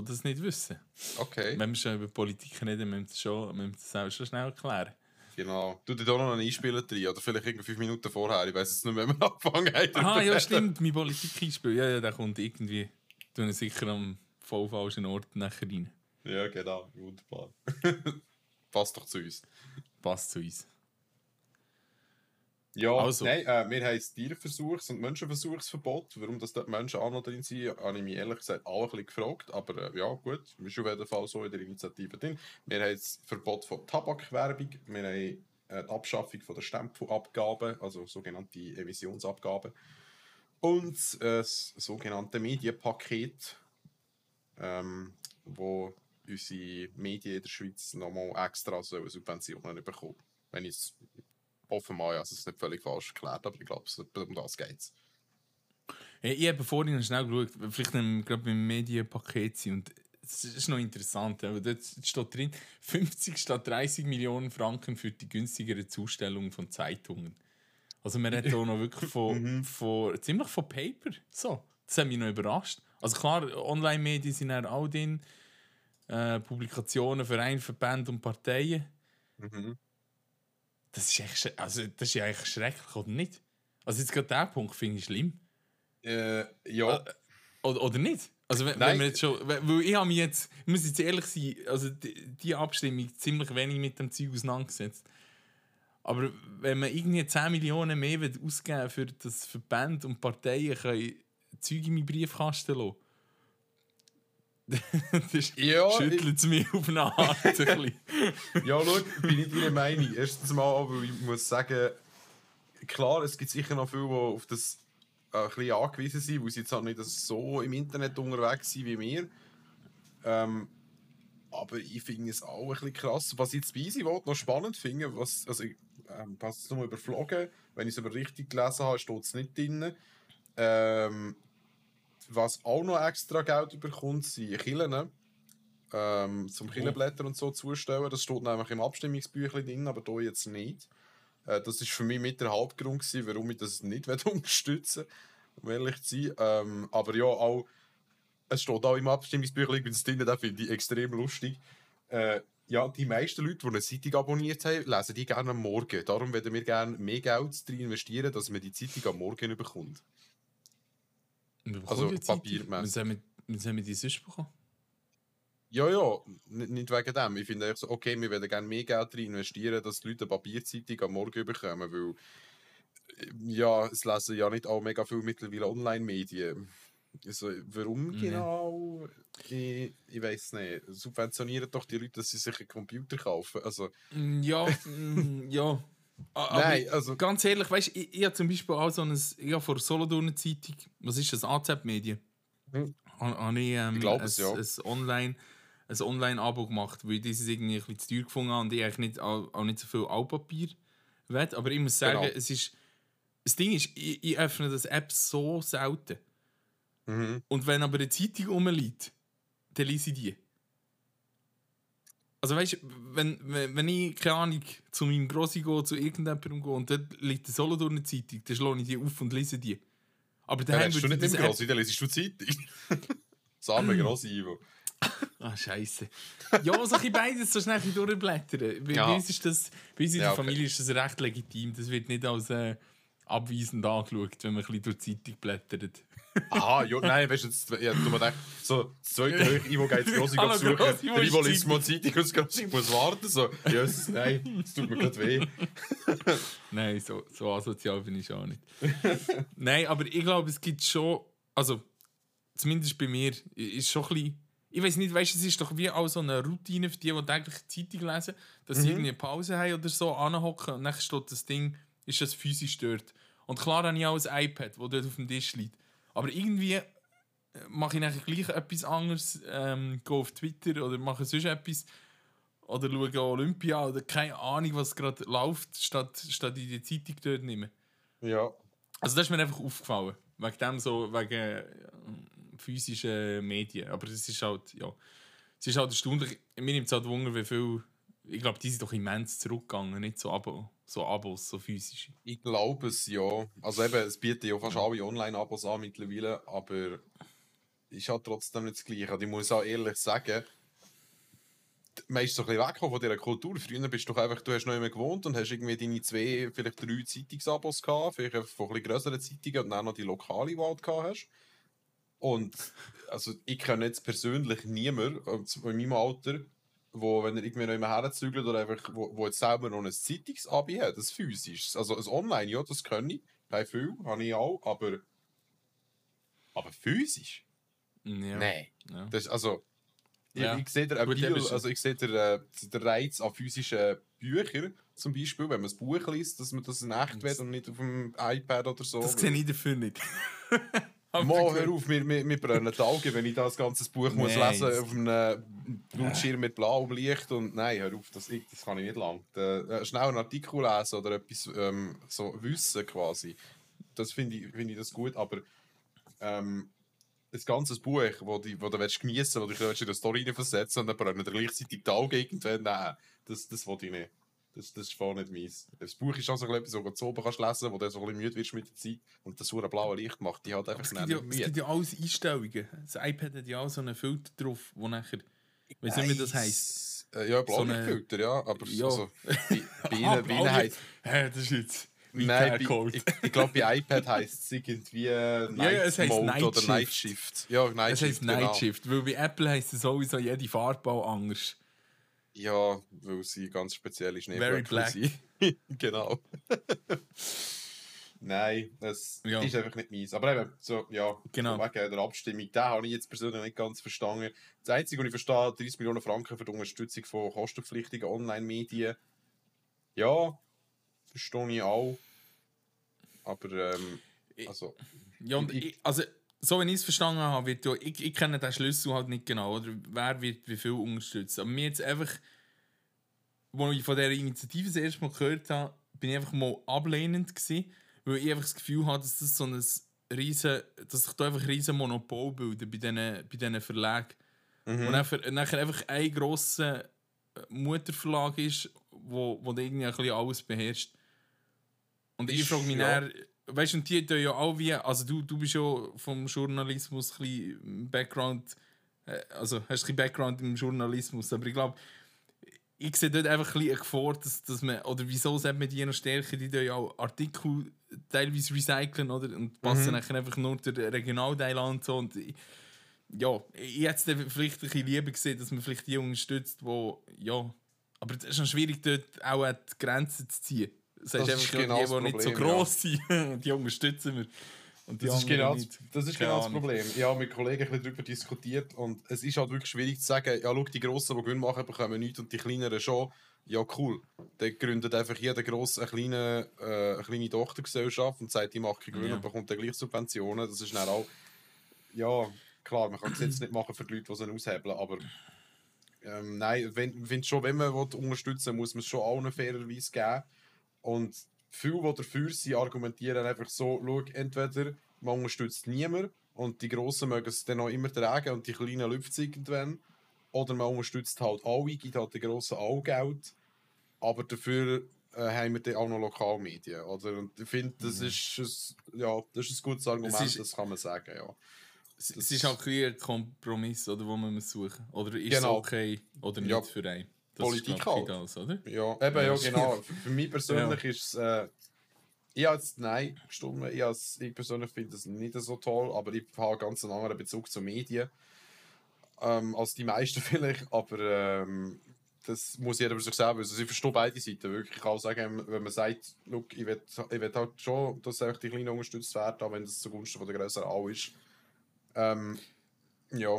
[0.00, 0.78] die das nicht wissen.
[1.18, 4.10] Okay, Wenn wir schon über Politik reden, müssen wir das, schon, müssen wir das auch
[4.10, 4.92] schon schnell erklären.
[5.36, 5.80] Genau.
[5.84, 8.46] Du dir da noch einen Einspieler drin, oder vielleicht irgendwie fünf Minuten vorher.
[8.48, 10.06] Ich weiß jetzt nicht mehr, wenn wir angefangen haben.
[10.06, 11.76] Ah, ja, stimmt, mein Politik-Einspiel.
[11.76, 12.88] Ja, ja, der kommt irgendwie.
[13.34, 15.92] Tun sicher am voll falschen Ort nachher rein.
[16.24, 16.90] Ja, genau.
[16.94, 17.52] Wunderbar.
[18.72, 19.42] Passt doch zu uns.
[20.02, 20.66] Passt zu uns.
[22.76, 23.24] Ja, Also.
[23.24, 26.20] nein, äh, wir haben das Tierversuchs- und Menschenversuchsverbot.
[26.20, 28.90] Warum das dort Menschen auch noch drin sind, habe ich mich ehrlich gesagt auch ein
[28.90, 29.52] bisschen gefragt.
[29.54, 32.38] Aber äh, ja, gut, ist auf jeden Fall so in der Initiative drin.
[32.66, 38.06] Wir haben das Verbot von Tabakwerbung, wir haben äh, die Abschaffung von der Stempelabgabe, also
[38.06, 39.72] sogenannte Emissionsabgabe.
[40.60, 43.56] Und äh, das sogenannte Medienpaket,
[44.58, 45.14] ähm,
[45.46, 45.94] wo
[46.28, 50.16] unsere Medien in der Schweiz nochmal extra so Subventionen bekommen.
[50.50, 50.96] Wenn ich es
[51.68, 54.78] offenbar, ja, es ist nicht völlig falsch erklärt, aber ich glaube, es- um das geht
[54.78, 54.92] es.
[56.20, 59.72] Hey, ich habe vorhin noch schnell geschaut, vielleicht gerade beim Medienpaket sind.
[59.90, 62.50] Und es ist noch interessant, aber dort steht drin,
[62.80, 67.34] 50 statt 30 Millionen Franken für die günstigere Zustellung von Zeitungen.
[68.02, 71.10] Also man redet hier noch wirklich von, von ziemlich von Paper.
[71.30, 72.80] So, das hat mich noch überrascht.
[73.00, 75.20] Also klar, Online-Medien sind auch all drin,
[76.08, 78.86] äh, Publikationen, Vereine, Verbände und Parteien.
[79.38, 79.76] Mhm.
[80.96, 83.42] Das ist, echt, also, das ist ja eigentlich schrecklich, oder nicht?
[83.84, 85.38] Also jetzt gerade der Punkt finde ich schlimm.
[86.02, 87.04] Äh, ja,
[87.62, 88.30] Oder, oder nicht?
[88.48, 88.92] Also wenn, Nein.
[88.92, 91.90] wenn wir jetzt schon, weil ich habe mich jetzt, ich muss jetzt ehrlich sein, also
[91.90, 95.06] die, die Abstimmung ziemlich wenig mit dem Zeug auseinandergesetzt.
[96.02, 96.30] Aber
[96.60, 101.14] wenn man irgendwie 10 Millionen mehr will ausgeben für das Verband und Parteien können
[101.60, 102.96] Zeug in meinen Briefkasten lassen,
[105.56, 107.94] Ja, schüttelt es mich auf eine Art ein bisschen.
[108.64, 110.12] ja, schau, bin ich deiner Meinung.
[110.14, 111.90] Erstens mal, aber ich muss sagen,
[112.86, 114.78] klar, es gibt sicher noch viele, die auf das
[115.32, 118.98] ein bisschen angewiesen sind, weil sie jetzt auch nicht so im Internet unterwegs sind wie
[118.98, 119.28] wir.
[120.24, 120.68] Ähm,
[121.50, 123.34] aber ich finde es auch ein bisschen krass.
[123.36, 125.76] Was ich jetzt bei Easy Vote noch spannend finde, was, also ich
[126.08, 129.56] ähm, habe es nochmal überflogen, wenn ich es aber richtig gelesen habe, steht es nicht
[129.56, 129.94] drin.
[130.56, 131.36] Ähm,
[132.28, 135.10] was auch noch extra Geld bekommt, sind Kirchen.
[135.92, 138.10] ähm, zum Killenblätter und so zustellen.
[138.10, 140.88] Das steht nämlich im Abstimmungsbüchlein drin, aber hier jetzt nicht.
[141.46, 145.04] Äh, das ist für mich mit der Hauptgrund, gewesen, warum ich das nicht unterstützen
[145.62, 146.34] will, um ehrlich zu sein.
[146.38, 147.66] Ähm, aber ja, auch,
[148.48, 151.60] es steht auch im Abstimmungsbüchlein, wenn es drin das finde ich extrem lustig.
[152.08, 156.04] Äh, ja, die meisten Leute, die eine Zeitung abonniert haben, lesen die gerne am Morgen.
[156.04, 160.02] Darum würden wir gerne mehr Geld drin investieren, dass man die Zeitung am Morgen bekommt.
[161.86, 162.96] Also papiermäßig.
[163.48, 164.48] Was haben wir die sonst bekommen?
[165.70, 167.36] Ja, ja, nicht wegen dem.
[167.36, 170.28] Ich finde so, okay, wir würden gerne mehr Geld rein investieren, dass die Leute eine
[170.28, 172.14] Papierzeitung am Morgen bekommen, weil
[173.18, 176.68] äh, ja, es lesen ja nicht auch mega viel mittlerweile Online-Medien.
[177.24, 178.20] Also, warum nee.
[178.20, 179.08] genau?
[179.48, 180.82] Ich, ich weiß nicht.
[180.88, 183.62] Subventionieren doch die Leute, dass sie sich einen Computer kaufen.
[183.64, 185.82] Also, mm, ja, mm, ja.
[186.34, 187.16] Aber Nein, also.
[187.16, 189.78] Ganz ehrlich, weißt du, ich, ich habe zum Beispiel auch so ein, ich habe vor
[189.78, 192.20] Solothurn Zeitung, was ist das, AZ-Medien?
[192.72, 192.94] Hm.
[193.20, 194.52] Habe ich, ähm, ich glaube es, ja.
[194.52, 195.36] ein Online-
[195.88, 198.82] ein Online-Abo gemacht, weil ich dieses irgendwie ein bisschen zu teuer gefunden habe und ich
[198.82, 200.68] eigentlich nicht, auch, auch nicht so viel Altpapier
[201.28, 201.48] will.
[201.54, 202.34] Aber ich muss sagen, genau.
[202.34, 202.72] es ist,
[203.44, 206.18] das Ding ist, ich, ich öffne das App so selten.
[207.06, 207.42] Mhm.
[207.48, 209.12] Und wenn aber eine Zeitung rumliegt,
[209.74, 210.36] dann lese ich die.
[212.40, 212.76] Also weißt du,
[213.14, 217.46] wenn, wenn, ich, keine Ahnung, zu meinem Grossi gehe, zu irgendjemandem gehe und dort liegt
[217.46, 219.80] eine Solo durch eine Zeitung, dann schlage ich die auf und lese die.
[220.46, 222.56] Aber dann ja, hast du nicht im Grossi, dann lesest du Zeitung.
[223.58, 224.60] das arme Grossi, Ivo.
[225.38, 226.08] Ah, scheiße.
[226.62, 228.82] Ja, so ein beides so schnell durchblättern.
[228.84, 229.06] Bei, ja.
[229.06, 230.42] uns ist das, bei uns in der ja, okay.
[230.42, 231.74] Familie ist das recht legitim.
[231.74, 232.76] Das wird nicht als äh,
[233.26, 236.02] abweisend angeschaut, wenn man ein bisschen durch die Zeitung blättert.
[236.50, 239.88] Aha, ja, nein, weißt du, jetzt, ja, du mir denkst, so, das zweite Höhe, Ivo
[239.88, 243.28] geht ins Grosse ah, suchen, der Ivo liest mal Zeitung und das Grosse muss warten,
[243.28, 245.46] so, Jesus, nein, das tut mir gerade weh.
[246.70, 248.60] nein, so, so asozial bin ich auch nicht.
[249.56, 251.20] nein, aber ich glaube, es gibt schon,
[251.54, 251.82] also,
[252.54, 255.74] zumindest bei mir, ist schon ein bisschen ich weiß nicht, weißt du, es ist doch
[255.78, 258.34] wie auch so eine Routine für die, die täglich Zeitung lesen,
[258.66, 258.82] dass mhm.
[258.82, 262.34] sie irgendwie eine Pause haben oder so, anhocken und dann steht das Ding, ist das
[262.34, 263.14] physisch dort.
[263.46, 265.76] Und klar habe ich auch ein iPad, das dort auf dem Tisch liegt.
[266.14, 266.84] Aber irgendwie äh,
[267.68, 271.84] mache ich nachher gleich etwas anderes, ähm, gehe auf Twitter oder mache sonst etwas
[272.62, 277.42] oder schaue Olympia oder keine Ahnung, was gerade läuft, statt, statt in die Zeitung dort
[277.42, 277.70] nehmen.
[278.20, 278.50] Ja.
[279.00, 280.16] Also das ist mir einfach aufgefallen.
[280.38, 281.64] Wegen dem so, wegen
[282.56, 283.88] physischen Medien.
[283.88, 284.92] Aber es ist halt, ja,
[285.58, 286.38] es ist halt erstaunlich.
[286.56, 287.82] Mir nimmt es halt Wunder, wie viel,
[288.24, 292.12] ich glaube, die sind doch immens zurückgegangen, nicht so, Abo, so Abos, so physische.
[292.24, 293.46] Ich glaube es, ja.
[293.60, 297.00] Also eben, es bietet ja fast alle Online-Abos an mittlerweile, aber
[297.90, 299.12] ist halt trotzdem nicht das Gleiche.
[299.12, 300.44] Und ich muss auch ehrlich sagen,
[302.08, 303.56] man ist so ein bisschen weggekommen von dieser Kultur.
[303.58, 306.50] Früher bist du doch einfach, du hast noch immer gewohnt und hast irgendwie deine zwei,
[306.52, 310.56] vielleicht drei Zeitungsabos gehabt, vielleicht von ein bisschen größeren Zeitungen und dann noch die lokale,
[310.56, 311.28] halt gehabt hast.
[312.18, 312.54] Und
[313.08, 316.40] also ich kenne jetzt persönlich niemanden äh, in meinem Alter,
[317.00, 319.92] wo, wenn er irgendwie noch immer herzügelt oder einfach, wo, wo jetzt selber noch ein
[319.92, 321.76] Zeitungsabi hat, das physisch.
[321.76, 323.22] Also ein Online, ja, das kann ich.
[323.48, 324.98] Bei viel, habe ich auch, aber.
[326.54, 327.44] Aber physisch?
[328.04, 328.38] Ja.
[328.38, 328.66] Nein.
[328.90, 329.06] Ja.
[329.10, 329.64] Das, also,
[330.34, 330.56] ja.
[330.56, 334.74] ich, ich sehe der, Bio, also ich sehe der, äh, der Reiz an physischen Büchern,
[334.94, 337.68] zum Beispiel, wenn man ein Buch liest, dass man das in echt wird und nicht
[337.68, 339.00] auf dem iPad oder so.
[339.00, 340.00] Das sehe ich dafür nicht.
[341.24, 344.34] Mal, hör auf, mir, mir, mir brennen die Augen, wenn ich das ganze Buch muss
[344.34, 345.42] lesen auf einem
[345.92, 347.30] Blutschirm mit blauem Licht.
[347.32, 349.24] Und nein, hör auf, das, das kann ich nicht lang.
[349.34, 353.36] Äh, schnell einen Artikel lesen oder etwas ähm, so wissen quasi.
[353.94, 355.38] Das finde ich, find ich das gut, aber
[356.20, 356.70] ähm,
[357.32, 359.94] ein ganzes Buch, wo, die, wo du willst geniessen willst, wo du dich in eine
[359.94, 363.90] Story versetzen und dann brennen dir gleichzeitig die Augen irgendwann, nein, das, das will ich
[363.90, 364.10] nicht.
[364.56, 365.68] Das, das ist voll nicht meins.
[365.78, 368.06] Das Buch ist auch so etwas, das du oben kannst lesen, wo du so ein
[368.06, 369.00] bisschen müde wirst mit der Zeit.
[369.22, 371.94] Und das so blaue Licht macht die halt einfach schnell ja, Es gibt ja alles
[372.00, 372.66] Einstellungen.
[372.86, 375.18] Das iPad hat ja auch so einen Filter drauf, wo nachher...
[375.82, 377.06] Weißt du, wie das heisst?
[377.14, 378.46] Äh, ja, Blaulichtfilter, so ja.
[378.46, 378.84] Aber ja.
[378.86, 380.78] Also, bei, bei ihnen, bei ihnen heisst...
[381.02, 381.88] Hä, das ist jetzt...
[382.14, 386.24] Nein, bei, ich, ich glaube, bei iPad heisst es irgendwie Night ja, ja, es Mode
[386.24, 386.68] Night oder Shift.
[386.68, 387.46] Night Shift.
[387.50, 388.54] Ja, Night es Shift, Night genau.
[388.54, 391.56] Shift, weil bei Apple heisst es sowieso jede Farbe auch anders.
[392.36, 394.26] Ja, weil sie ganz speziell ist.
[394.26, 394.94] Very black.
[395.70, 396.20] genau.
[398.20, 399.40] Nein, das ja.
[399.40, 400.12] ist einfach nicht meins.
[400.12, 401.58] Aber eben, so, ja, genau.
[401.58, 404.34] wegen der Abstimmung, da habe ich jetzt persönlich nicht ganz verstanden.
[404.64, 408.96] Das Einzige, was ich verstehe, 30 Millionen Franken für die Unterstützung von kostenpflichtigen Online-Medien.
[409.94, 410.38] Ja,
[411.06, 411.98] verstehe ich auch.
[413.22, 413.98] Aber, ähm,
[414.46, 414.76] also.
[415.20, 416.02] Ja, und ich, also,
[416.40, 419.26] so wie ich es verstanden habe, wird ja, ich, ich kenne den Schlüssel halt nicht
[419.26, 421.40] genau, oder wer wird wie viel unterstützen.
[421.40, 422.10] Aber mir jetzt einfach,
[423.52, 427.34] als ich von dieser Initiative das erste Mal gehört habe, bin ich einfach mal ablehnend
[427.34, 427.72] gewesen,
[428.04, 429.64] weil ich einfach das Gefühl habe, dass das so ein
[430.12, 434.14] riesen, dass sich da einfach ein riesen Monopol bildet bei diesen, bei diesen Verlagen.
[434.66, 436.88] Und nachher, nachher einfach ein grosser äh,
[437.48, 440.92] Mutterverlag ist, wo, wo irgendwie ein bisschen alles beherrscht.
[442.16, 443.00] Und ich frage mich ja.
[443.00, 443.12] dann,
[443.46, 447.12] weißt du, und die tun ja auch wie, also du, du bist ja vom Journalismus
[447.12, 448.56] ein bisschen Background,
[449.06, 451.76] äh, also hast ein bisschen Background im Journalismus, aber ich glaube,
[452.78, 455.68] ich sehe dort einfach ein bisschen eine Gefahr, dass, dass man, oder wieso sollte man
[455.68, 457.72] die noch stärken, die tun ja auch Artikel
[458.10, 459.34] teilweise recyceln, oder?
[459.34, 461.96] Und passen nachher einfach nur den Regionalteil an und so.
[461.96, 462.34] Und ich,
[463.08, 466.92] ja, ich hätte es vielleicht ein bisschen lieber gesehen, dass man vielleicht die unterstützt, die,
[467.18, 467.54] ja,
[468.00, 470.70] aber es ist schon schwierig, dort auch die Grenzen zu ziehen.
[471.02, 472.54] Das heißt Das einfach ist genau die, das die nicht so Problem, ja.
[472.54, 473.00] gross sind,
[473.44, 474.26] die unterstützen wir.
[474.88, 475.78] Und Das ist, genau, nicht.
[475.92, 476.52] das ist genau das.
[476.52, 476.86] Problem.
[476.96, 480.06] Ich habe mit Kollegen ein bisschen darüber diskutiert und es ist halt wirklich schwierig zu
[480.06, 483.10] sagen, ja, schau, die Grossen, die Gewinn machen, bekommen nichts und die Kleineren schon.
[483.46, 484.00] Ja, cool.
[484.38, 488.80] Dann gründet einfach jeder Grosse eine kleine, äh, eine kleine Tochtergesellschaft und sagt, die macht
[488.80, 489.14] keinen Gewinn Ja.
[489.16, 490.48] und bekommt dann gleich Subventionen.
[490.48, 491.06] Das ist dann auch,
[491.94, 492.28] ja,
[492.62, 494.98] klar, man kann es jetzt nicht machen für die Leute, die sie aushebeln, aber
[496.04, 499.32] ähm, nein, wenn, wenn schon, wenn man will, unterstützen will, muss man es schon allen
[499.32, 500.22] fairerweise geben.
[500.86, 501.16] Und
[501.50, 507.08] viele, die dafür sind, argumentieren einfach so, schau, entweder man unterstützt niemand und die Grossen
[507.08, 509.80] mögen es dann auch immer tragen und die Kleinen lüpft es irgendwann.
[510.30, 513.34] Oder man unterstützt halt alle, gibt halt den Grossen auch Geld.
[514.00, 514.82] Aber dafür
[515.14, 516.82] äh, haben wir dann auch noch Lokalmedien.
[516.82, 517.18] Oder?
[517.18, 518.38] Und ich finde, das, ist
[518.92, 521.12] ein, ja, das ist ein gutes Argument, ist- das kann man sagen.
[521.16, 521.34] Ja.
[521.98, 525.30] Es, es ist auch ein bisschen ein Kompromiss, oder, wo man muss suchen Oder ist
[525.30, 525.54] Genau.
[525.54, 527.08] es okay oder nicht Ja, für einen?
[527.36, 528.08] Das Politik ist, halt.
[528.08, 528.58] das, oder?
[528.66, 529.82] Ja, eben, ja, genau.
[530.02, 531.14] Für mich persönlich ist es.
[531.14, 531.48] Äh,
[532.34, 533.64] ich habe jetzt Nein gestimmt.
[533.72, 537.16] Ich, has- ich persönlich finde das nicht so toll, aber ich habe ganz einen anderen
[537.16, 538.10] Bezug zu Medien.
[539.20, 541.80] Ähm, als die meisten vielleicht, aber ähm,
[542.26, 543.52] das muss jeder für sich selber wissen.
[543.52, 544.76] Also ich verstehe beide Seiten wirklich.
[544.76, 548.20] Ich kann auch sagen, wenn man sagt, look, ich will, ich will halt schon, dass
[548.20, 551.12] einfach die Kleinen unterstützt werden, auch wenn das zugunsten von der Größeren auch ist.
[551.94, 552.38] Ähm,
[553.12, 553.38] ja,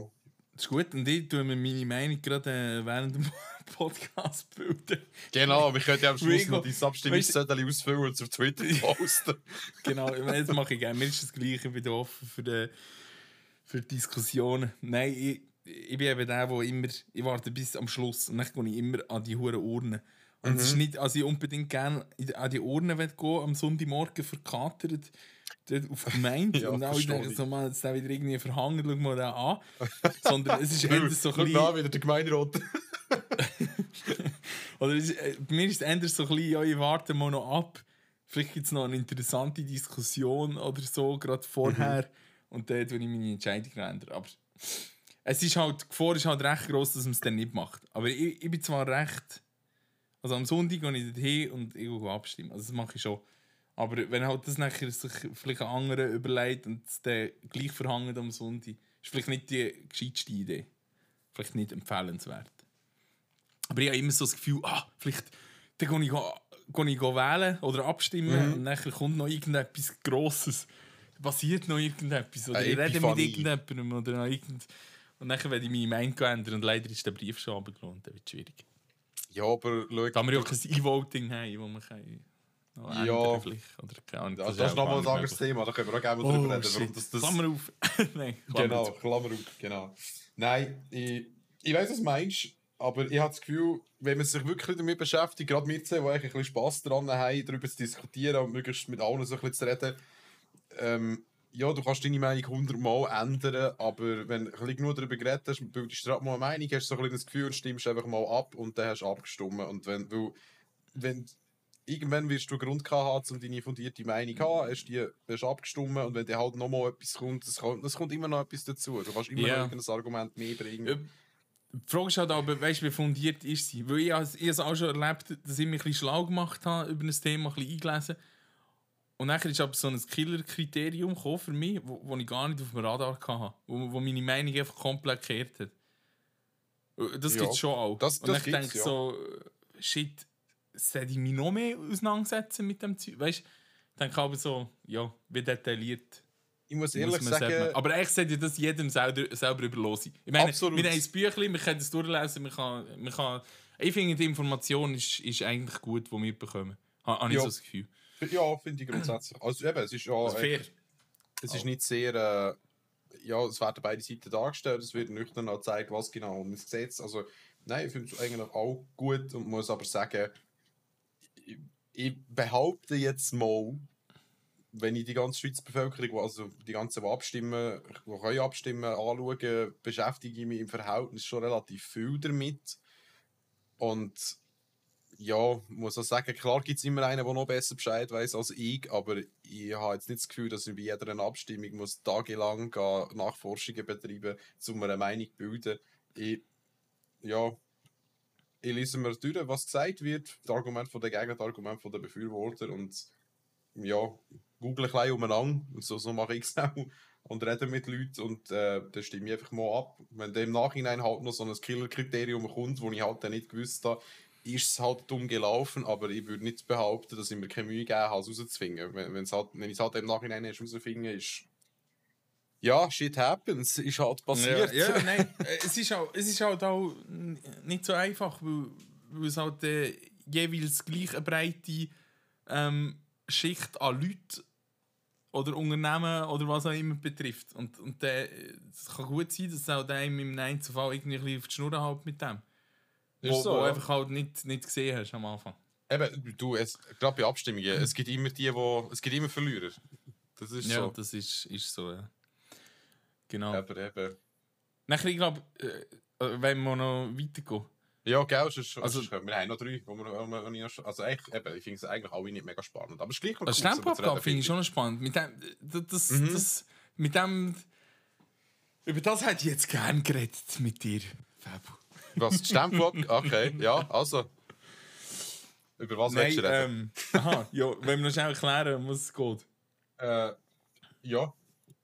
[0.55, 0.93] Das ist gut.
[0.95, 3.25] Und ich tue mir meine Meinung gerade äh, während dem
[3.67, 4.99] Podcast bilden.
[5.31, 5.73] genau.
[5.73, 9.35] Wir können ja am Schluss noch dein Abstimmungszettel ausfüllen und auf Twitter posten.
[9.83, 10.97] genau, ich das mache ich gerne.
[10.97, 12.67] Mir ist das Gleiche, ich bin offen für, die,
[13.65, 14.73] für die Diskussionen.
[14.81, 18.47] Nein, ich, ich bin eben der, der immer, ich warte bis am Schluss und dann
[18.53, 20.01] gehe ich immer an die hohen Urnen.
[20.41, 20.77] Und es ist Mhm.
[20.77, 25.11] nicht, also ich unbedingt gerne an die Urnen gehen, am Sonntagmorgen verkatert,
[25.69, 26.59] dort auf die Gemeinde.
[26.61, 27.37] Ja, und dann ich verstehe denke, ich.
[27.37, 29.57] so, man, jetzt wieder irgendwie verhangen, schau mal den an.
[30.21, 31.75] Sondern es ist eher so ein bisschen...
[31.75, 32.61] wieder der Gemeinderat.
[34.79, 37.31] Oder es, äh, bei mir ist es eher so ein bisschen, ja, ich warte mal
[37.31, 37.83] noch ab.
[38.25, 42.03] Vielleicht gibt es noch eine interessante Diskussion oder so, gerade vorher.
[42.03, 42.09] Mhm.
[42.49, 44.11] Und dann tue ich meine Entscheidung ändern.
[44.11, 44.25] Aber
[45.23, 47.81] es ist halt, die Gefahr ist halt recht groß, dass man es dann nicht macht.
[47.93, 49.41] Aber ich, ich bin zwar recht.
[50.21, 52.51] Also am Sonntag gehe ich dorthin und ich gehe abstimmen.
[52.51, 53.19] Also das mache ich schon.
[53.75, 58.17] Aber wenn halt das nachher sich vielleicht ein anderer überlegt und es dann gleich verhangen
[58.17, 60.65] am Sonntag, ist vielleicht nicht die gescheiteste Idee.
[61.33, 62.56] Vielleicht nicht empfehlenswert.
[63.69, 65.25] Aber ich habe immer so das Gefühl, ah, vielleicht
[65.77, 66.11] dann gehe ich,
[66.73, 68.53] gehe ich wählen oder abstimmen Mhm.
[68.55, 70.67] und dann kommt noch irgendetwas Grosses.
[71.21, 72.49] Passiert noch irgendetwas.
[72.49, 74.65] Oder Eine ich rede mit irgendjemandem oder noch irgend...
[75.19, 78.01] Und dann werde ich meine Meinung ändern und leider ist der Brief schon runtergelassen.
[78.03, 78.65] Das wird schwierig.
[79.31, 82.19] Ja, aber schau, Da haben wir ja auch kein E-Voting haben, wo man kann
[82.75, 83.03] Ja.
[83.03, 83.63] ändern vielleicht.
[83.83, 84.37] Oder keine Ahnung.
[84.37, 86.37] das, das ist nochmal ein anderes Thema, da können wir auch gerne möglich.
[86.41, 87.71] drüber Oh, reden, warum das, das Klammer auf.
[88.15, 88.91] Nein, Klammer Genau.
[88.91, 89.95] Klammer auf, genau.
[90.35, 91.25] Nein, ich,
[91.63, 94.97] ich weiß, was du meinst, aber ich habe das Gefühl, wenn man sich wirklich damit
[94.97, 98.87] beschäftigt, gerade wir zwei, die ein bisschen Spass daran haben, darüber zu diskutieren und möglichst
[98.89, 99.95] mit allen so ein bisschen zu reden,
[100.79, 105.17] ähm, ja, du kannst deine Meinung hundertmal ändern, aber wenn du ein bisschen genug darüber
[105.17, 107.55] geredet hast, bildest du gerade mal eine Meinung, hast so ein bisschen das Gefühl und
[107.55, 109.59] stimmst einfach mal ab und dann hast du abgestimmt.
[109.61, 110.33] Und wenn, weil,
[110.93, 111.25] wenn
[111.87, 114.91] irgendwann wirst du einen Grund gehabt haben, um deine fundierte Meinung zu haben, hast du
[115.27, 118.41] die- hast gestimmt und wenn dann halt nochmal etwas kommt, das kommt, kommt immer noch
[118.41, 119.01] etwas dazu.
[119.01, 119.57] Du kannst immer Ja.
[119.63, 121.09] noch irgendein Argument mehr bringen.
[121.73, 123.87] Die Frage ist halt aber, weißt, wie fundiert ist sie?
[123.89, 126.65] Weil ich, ich habe es auch schon erlebt, dass ich mich ein bisschen schlau gemacht
[126.65, 128.15] habe über ein Thema, ein bisschen eingelesen.
[129.17, 132.69] Und dann ist aber so ein Killer-Kriterium für mich, wo, wo ich gar nicht auf
[132.71, 133.53] dem Radar hatte.
[133.65, 135.69] Wo, wo meine Meinung einfach komplett gekehrt hat.
[137.19, 137.97] Das Ja, gibt es schon auch.
[137.97, 138.83] das- Und das dann gibt's, denke ich ja.
[138.83, 139.17] so,
[139.79, 140.27] shit,
[140.73, 143.19] sollte ich mich noch mehr auseinandersetzen mit dem Zeug?
[143.19, 146.23] Weißt du, denke ich aber so, ja, wie detailliert
[146.69, 147.75] Ich muss muss ehrlich man sagen, sagen.
[147.75, 150.13] Aber eigentlich sollte das jedem selber, selber überlassen.
[150.25, 150.81] Ich meine, Absolut.
[150.83, 153.41] wir haben ein Büchlein, wir können es durchlesen, wir kann, wir kann,
[153.79, 156.77] ich finde, die Information ist, ist eigentlich gut, die wir bekommen.
[157.05, 157.41] Ha- Habe ich Ja.
[157.41, 157.87] so das Gefühl.
[158.31, 159.41] ja, finde ich grundsätzlich.
[159.41, 160.13] Also eben, es ist ja...
[160.13, 160.59] Also fair.
[161.43, 162.55] Es ist nicht sehr, äh,
[163.27, 166.63] ja, es werden beide Seiten dargestellt, es wird nüchtern auch gezeigt, was genau um das
[166.63, 166.99] Gesetz.
[166.99, 167.23] Also,
[167.65, 170.31] nein, ich finde es eigentlich auch gut und muss aber sagen,
[171.45, 171.57] ich,
[171.93, 173.77] ich behaupte jetzt mal,
[174.81, 179.75] wenn ich die ganze Schweizer Bevölkerung, also die ganzen, die abstimmen, die können abstimmen, anschauen,
[179.83, 182.77] beschäftige ich mich im Verhältnis schon relativ viel damit.
[183.77, 184.37] Und
[185.19, 188.51] ja, muss auch sagen, klar gibt es immer einen, der noch besser Bescheid weiß als
[188.51, 192.69] ich, aber ich habe jetzt nicht das Gefühl, dass ich bei jeder Abstimmung muss tagelang
[193.15, 195.79] Nachforschungen betreiben muss, um eine Meinung zu bilden.
[196.13, 196.41] Ich,
[197.21, 197.51] ja,
[198.61, 202.69] ich lese mir durch, was gesagt wird, das Argument der Gegner, das Argument der Befürworter
[202.69, 203.11] und
[203.77, 204.13] ja,
[204.59, 206.73] google ein bisschen umeinander, so, so mache ich es auch,
[207.23, 209.99] und rede mit Leuten und äh, dann stimme ich einfach mal ab.
[210.11, 213.83] Wenn dem Nachhinein halt noch so ein Killer-Kriterium kommt, wo ich halt dann nicht gewusst
[213.85, 214.01] habe,
[214.43, 217.79] ist es halt dumm gelaufen, aber ich würde nicht behaupten, dass ich mir keine Mühe
[217.79, 218.93] gegeben habe, es rauszufinden.
[218.93, 221.43] Wenn, halt, wenn ich es halt im Nachhinein erst rausfinde, ist
[222.59, 224.73] ja, shit happens, ist halt passiert.
[224.73, 226.95] Ja, ja nein, äh, es ist, auch, es ist halt auch
[227.63, 228.67] nicht so einfach, weil,
[229.11, 229.93] weil es halt äh,
[230.25, 231.87] jeweils gleich eine breite
[232.47, 232.95] ähm,
[233.27, 234.43] Schicht an Leuten
[235.31, 237.53] oder Unternehmen oder was auch immer betrifft.
[237.53, 241.47] Und, und es kann gut sein, dass auch einem im Einzelfall irgendwie ein bisschen auf
[241.47, 242.39] die Schnur halt mit dem.
[243.21, 243.69] Ist wo, so, wo ja.
[243.69, 245.53] einfach halt nicht, nicht gesehen hast am Anfang.
[245.89, 249.71] Eben, du, gerade bei Abstimmungen, es gibt immer die, wo, es gibt immer Verlierer.
[250.35, 250.91] Das ist ja, so.
[250.91, 252.09] das ist, ist so, ja.
[253.27, 253.53] Genau.
[253.53, 254.17] Aber eben.
[254.87, 257.65] Nachher, ich glaube, äh, äh, wenn wir noch weitergehen.
[258.07, 261.03] Ja, gell, sonst, also, sonst, wir haben noch drei, wo wir, wo wir noch, also
[261.03, 263.47] echt, eben, ich finde es eigentlich alle nicht mega spannend, aber es ist gleich noch
[263.47, 265.01] cool, Stemmenabgabe finde ich schon spannend.
[265.01, 266.31] Mit dem, das, mhm.
[266.31, 266.65] das,
[266.95, 267.53] mit dem,
[268.85, 271.01] über das hätte ich jetzt gern geredet mit dir,
[271.37, 271.73] Fabu.
[272.15, 272.55] Was, die?
[273.09, 274.29] Okay, ja, also.
[275.77, 276.91] Über was Nein, willst du reden?
[277.13, 279.45] Ähm, aha, ja, wenn wir noch schnell erklären, um was es geht.
[279.97, 280.31] Äh,
[281.01, 281.33] ja,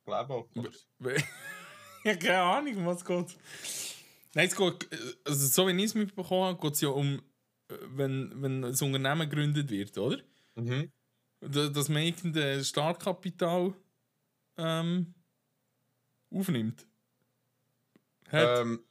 [0.06, 0.50] Glebo.
[0.56, 3.93] ich habe keine Ahnung, was es geht.
[4.36, 4.90] Nein, es geht,
[5.26, 7.22] also so wie ich es mitbekommen habe, geht es ja um,
[7.68, 10.18] wenn, wenn ein Unternehmen gegründet wird, oder?
[10.56, 10.92] Mhm.
[11.40, 13.74] Dass man irgendein Startkapital
[14.58, 15.14] ähm,
[16.32, 16.88] aufnimmt.
[18.32, 18.84] Ähm,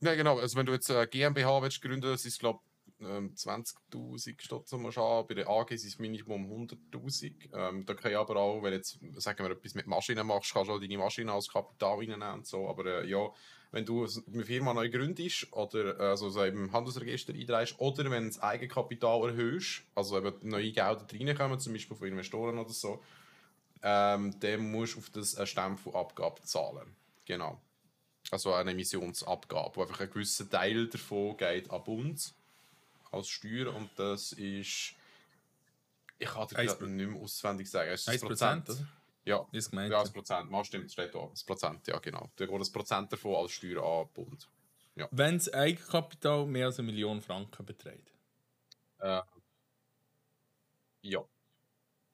[0.00, 0.38] ja, genau.
[0.38, 2.60] Also, wenn du jetzt eine GmbH willst gründen willst, ist es, glaube
[3.00, 5.28] ähm, 20.000 Stutz musst du haben.
[5.28, 7.48] Bei der AG ist es Minimum 100.000.
[7.52, 10.68] Ähm, da kann ich aber auch, wenn jetzt, sagen wir, etwas mit Maschinen machst, kannst
[10.68, 12.68] du auch deine Maschine als Kapital reinnehmen und so.
[12.68, 13.28] Aber äh, ja,
[13.70, 18.28] wenn du eine Firma neu gründest oder also so im Handelsregister einträgst oder wenn du
[18.30, 23.02] das Eigenkapital erhöhst, also eben neue Gelder reinkommen, zum Beispiel von Investoren oder so,
[23.82, 26.96] ähm, dann musst du auf das eine Stempelabgabe zahlen.
[27.26, 27.60] Genau.
[28.30, 32.34] Also eine Emissionsabgabe, wo einfach ein gewisser Teil davon geht an Bund
[33.10, 34.94] als Steuer und das ist.
[36.20, 37.92] Ich kann dir nicht mehr auswendig sagen.
[37.92, 38.84] Ist 1%, Prozent.
[39.28, 39.92] Ja, ist gemeint.
[39.92, 40.50] Ja, das Prozent.
[40.50, 41.26] Mal stimmt, steht da.
[41.30, 42.30] Das Prozent, ja, genau.
[42.36, 44.48] Da geht das Prozent davon als Steuer an Bund.
[44.96, 45.06] Ja.
[45.10, 48.10] Wenn das Eigenkapital mehr als eine Million Franken beträgt?
[49.00, 49.20] Äh,
[51.02, 51.22] ja.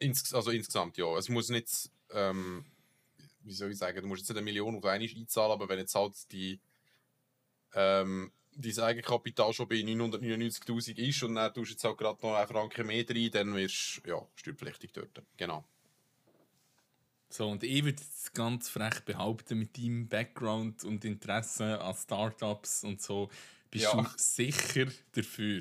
[0.00, 1.16] Ins, also insgesamt ja.
[1.16, 1.88] Es muss nicht.
[2.10, 2.64] Ähm,
[3.42, 5.78] wie soll ich sagen, du musst jetzt nicht eine Million auf einmal einzahlen, aber wenn
[5.78, 6.60] jetzt halt die.
[7.74, 12.34] Ähm, dein Eigenkapital schon bei 999.000 ist und dann tust du jetzt halt gerade noch
[12.34, 15.22] einen Franken mehr rein, dann wirst du ja, steuerpflichtig dort.
[15.36, 15.64] Genau.
[17.36, 22.84] So, und ich würde jetzt ganz frech behaupten, mit deinem Background und Interesse an Startups
[22.84, 23.28] und so,
[23.72, 24.02] bist ja.
[24.02, 25.60] du sicher dafür?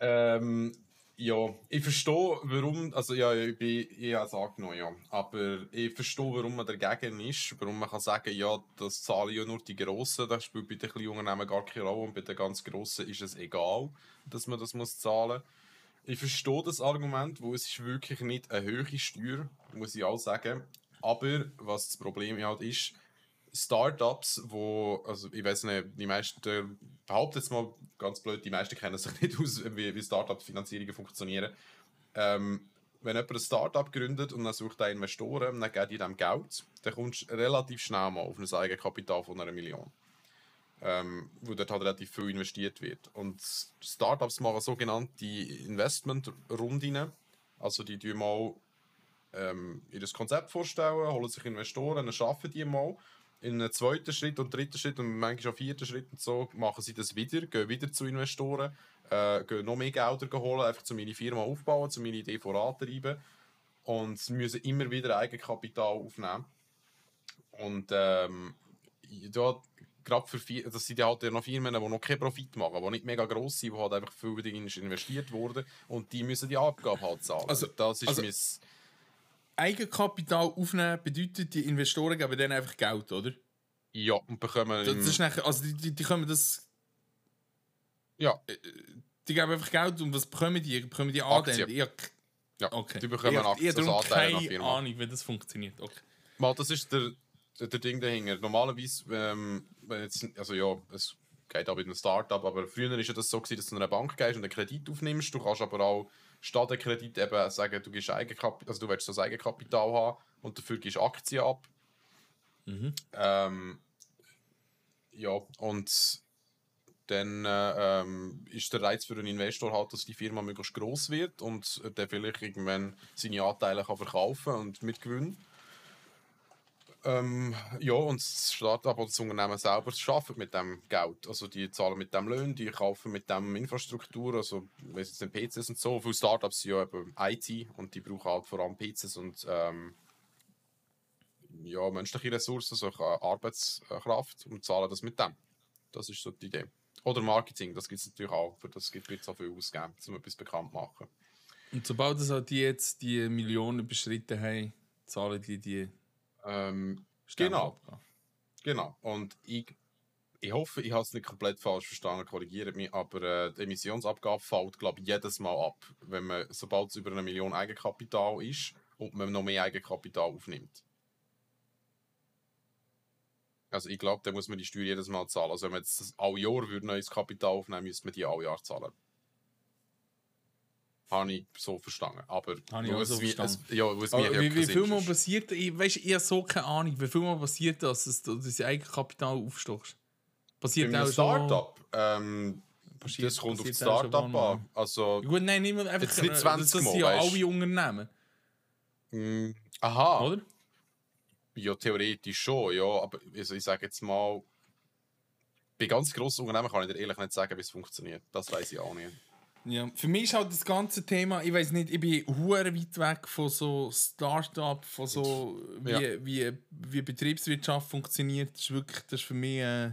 [0.00, 0.72] Ähm,
[1.16, 5.94] ja, ich verstehe, warum, also ja, ich bin, ich habe es angenommen, ja, aber ich
[5.94, 9.76] verstehe, warum man dagegen ist, warum man kann sagen, ja, das zahlen ja nur die
[9.76, 13.08] Grossen, das spielt bei den kleinen Unternehmen gar keine Rolle und bei den ganz Grossen
[13.08, 13.88] ist es egal,
[14.26, 15.40] dass man das muss zahlen
[16.08, 20.18] Ich verstehe das Argument, wo es ist wirklich nicht eine höhere Steuer, muss ich auch
[20.18, 20.62] sagen,
[21.02, 22.92] aber was das Problem halt ist,
[23.52, 28.76] Startups, wo, also ich weiß nicht, die meisten, behaupte jetzt mal ganz blöd, die meisten
[28.76, 31.52] kennen sich nicht aus, wie, wie Startup-Finanzierungen funktionieren.
[32.14, 36.16] Ähm, wenn jemand ein Startup gründet und dann sucht er Investoren, dann gibt die dem
[36.16, 39.90] Geld, dann kommst du relativ schnell mal auf ein Eigenkapital von einer Million.
[40.82, 43.08] Ähm, wo dort halt relativ viel investiert wird.
[43.14, 43.40] Und
[43.80, 47.12] Startups machen sogenannte Investmentrunden.
[47.58, 48.54] Also die tun mal
[49.32, 52.96] ähm, ihr Konzept vorstellen, holen sich Investoren, dann arbeiten die mal
[53.40, 56.82] in einem zweiten Schritt und dritten Schritt und manchmal auch vierten Schritt und so machen
[56.82, 58.76] sie das wieder, gehen wieder zu Investoren,
[59.10, 63.18] äh, gehen noch mehr Gelder holen, einfach um ihre Firma aufbauen, um ihre Idee vorantreiben
[63.84, 66.44] und müssen immer wieder Eigenkapital aufnehmen.
[67.52, 68.54] Und ähm,
[69.08, 69.62] ja,
[70.06, 72.90] gerade für vier, das sind ja halt noch Firmen, die noch keinen Profit machen, die
[72.90, 77.00] nicht mega gross sind, wo halt einfach viel investiert wurden und die müssen die Abgabe
[77.02, 77.44] halt zahlen.
[77.48, 78.32] Also, das ist also, mein
[79.56, 83.32] Eigenkapital aufnehmen bedeutet, die Investoren geben dann einfach Geld, oder?
[83.92, 84.84] Ja, und bekommen.
[84.84, 86.66] Das, das ist nachher, also die, die, die können das.
[88.18, 88.38] Ja.
[89.28, 90.80] Die geben einfach Geld und was bekommen die?
[90.80, 91.70] Bekommen die Anteile?
[91.72, 91.86] Ja,
[92.60, 92.98] Ja, Okay.
[93.00, 94.78] die bekommen ich, ich Aktien, habe darum Anteile an keine der Firma.
[94.78, 95.80] Ahnung, wie das funktioniert.
[95.80, 96.00] Okay.
[96.38, 97.12] Mal, das ist der,
[97.58, 98.36] der, der Ding dahinter.
[98.36, 101.16] Normalerweise, ähm, jetzt, also ja, es
[101.48, 103.82] geht auch mit einem Startup, aber früher war ja das so, gewesen, dass du in
[103.82, 105.34] eine Bank gehst und einen Kredit aufnimmst.
[105.34, 106.10] Du kannst aber auch
[106.40, 110.58] statt einem Kredit eben sagen, du gibst Eigenkapital, also du willst das Eigenkapital haben und
[110.58, 111.66] dafür gibst Aktien ab.
[112.66, 112.94] Mhm.
[113.12, 113.78] Ähm,
[115.12, 116.20] ja, und
[117.06, 121.10] dann äh, ähm, ist der Reiz für einen Investor halt, dass die Firma möglichst groß
[121.10, 125.36] wird und der vielleicht irgendwann seine Anteile kann verkaufen und mit Gewinn.
[127.06, 131.28] Ähm, ja, und das Startup oder das Unternehmen selber arbeitet mit dem Geld.
[131.28, 135.54] Also die zahlen mit dem Löhn, die kaufen mit dem Infrastruktur, also weiss jetzt nicht,
[135.54, 136.00] PCs und so.
[136.00, 139.94] Viele Startups sind ja eben IT und die brauchen halt vor allem PCs und ähm,
[141.62, 145.36] ja, menschliche Ressourcen, so eine Arbeitskraft und zahlen das mit dem.
[145.92, 146.64] Das ist so die Idee.
[147.04, 148.56] Oder Marketing, das gibt es natürlich auch.
[148.58, 151.06] Für das gibt es auch viel ausgeben, um etwas bekannt zu machen.
[151.70, 154.72] Und sobald das halt die jetzt die Millionen überschritten haben,
[155.06, 155.88] zahlen die die
[156.46, 157.80] Ähm, Genau.
[158.62, 158.96] genau.
[159.02, 159.76] Und ich,
[160.40, 164.40] ich hoffe, ich habe es nicht komplett falsch verstanden, korrigiert mich, aber äh, die Emissionsabgabe
[164.40, 168.74] fällt, glaube ich, jedes Mal ab, wenn man, sobald es über eine Million Eigenkapital ist
[168.98, 170.84] und man noch mehr Eigenkapital aufnimmt.
[173.70, 175.50] Also ich glaube, da muss man die Steuer jedes Mal zahlen.
[175.52, 178.44] Also wenn man jetzt das alle Jahr würde neues Kapital aufnehmen müsste man die alle
[178.44, 178.92] Jahr zahlen.
[181.08, 182.20] Habe ich so verstanden.
[182.26, 183.62] Aber Habe ich auch so verstanden.
[183.68, 186.66] Es, ja, es Aber wie, wie viel mal passiert, ich, weißt, ich habe so keine
[186.66, 189.96] Ahnung, wie viel mal passiert das, dass du das Eigenkapital aufstockst?
[190.58, 191.12] Passiert Bei auch schon...
[191.12, 192.62] Startup, ähm,
[192.98, 194.68] Passiert- das kommt auf passiert das auch schon Startup an.
[194.74, 196.08] Also, Gut, nein, nicht mehr einfach...
[196.08, 198.08] Jetzt nicht äh, 20 Das Mal, sind ja alle Unternehmen,
[199.10, 200.42] mh, aha, oder?
[201.54, 204.42] ja, theoretisch schon, ja, aber also ich sage jetzt mal,
[205.78, 208.22] bei ganz grossen Unternehmen kann ich dir ehrlich nicht sagen, wie es funktioniert.
[208.32, 209.12] Das weiß ich auch nicht.
[209.68, 212.98] Ja, für mich ist halt das ganze Thema, ich weiß nicht, ich bin hure weit
[212.98, 216.00] weg von so Start-up, von so wie, Ja.
[216.24, 218.52] wie, wie Betriebswirtschaft funktioniert.
[218.54, 219.90] Das ist wirklich, das ist für mich äh,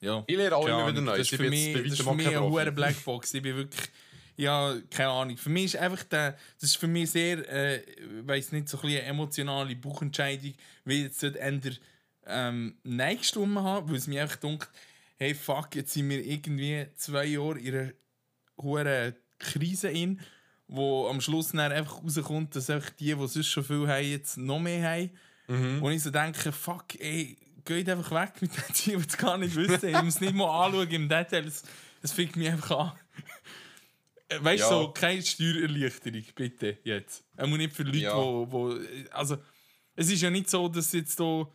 [0.00, 0.22] ja.
[0.26, 1.16] Ich lerne auch immer wieder neu.
[1.18, 3.34] Das ist für mich, das ist für mich eine hure Blackbox.
[3.34, 3.90] Ich bin wirklich,
[4.36, 5.36] ja, keine Ahnung.
[5.36, 7.82] Für mich ist einfach der, das ist für mich sehr, äh,
[8.22, 11.78] weiß nicht, so ein eine emotionale Buchentscheidung, wie jetzt sollte ändern
[12.26, 14.68] ähm, Nein gestimmt haben, weil es mir einfach denkt,
[15.16, 17.92] hey fuck, jetzt sind wir irgendwie zwei Jahre in einer
[18.60, 20.20] hohen Krise in,
[20.68, 24.36] wo am Schluss dann einfach rauskommt, dass einfach die, die sonst schon viel haben, jetzt
[24.38, 25.10] noch mehr haben.
[25.48, 25.82] Mhm.
[25.82, 29.36] Und ich so denke, fuck, ey, geht einfach weg mit den die, die es gar
[29.38, 29.88] nicht wissen.
[29.88, 31.42] Ich muss nicht mal anschauen im Detail.
[31.44, 31.62] Das,
[32.00, 32.92] das fickt mich einfach an.
[34.28, 34.68] Äh, Weißt du, Ja.
[34.70, 37.24] so, keine Steuererleichterung, bitte, jetzt.
[37.36, 38.16] Er muss nicht für Leute, Ja.
[38.16, 38.78] wo, wo.
[39.10, 39.36] Also,
[39.96, 41.46] es ist ja nicht so, dass jetzt da.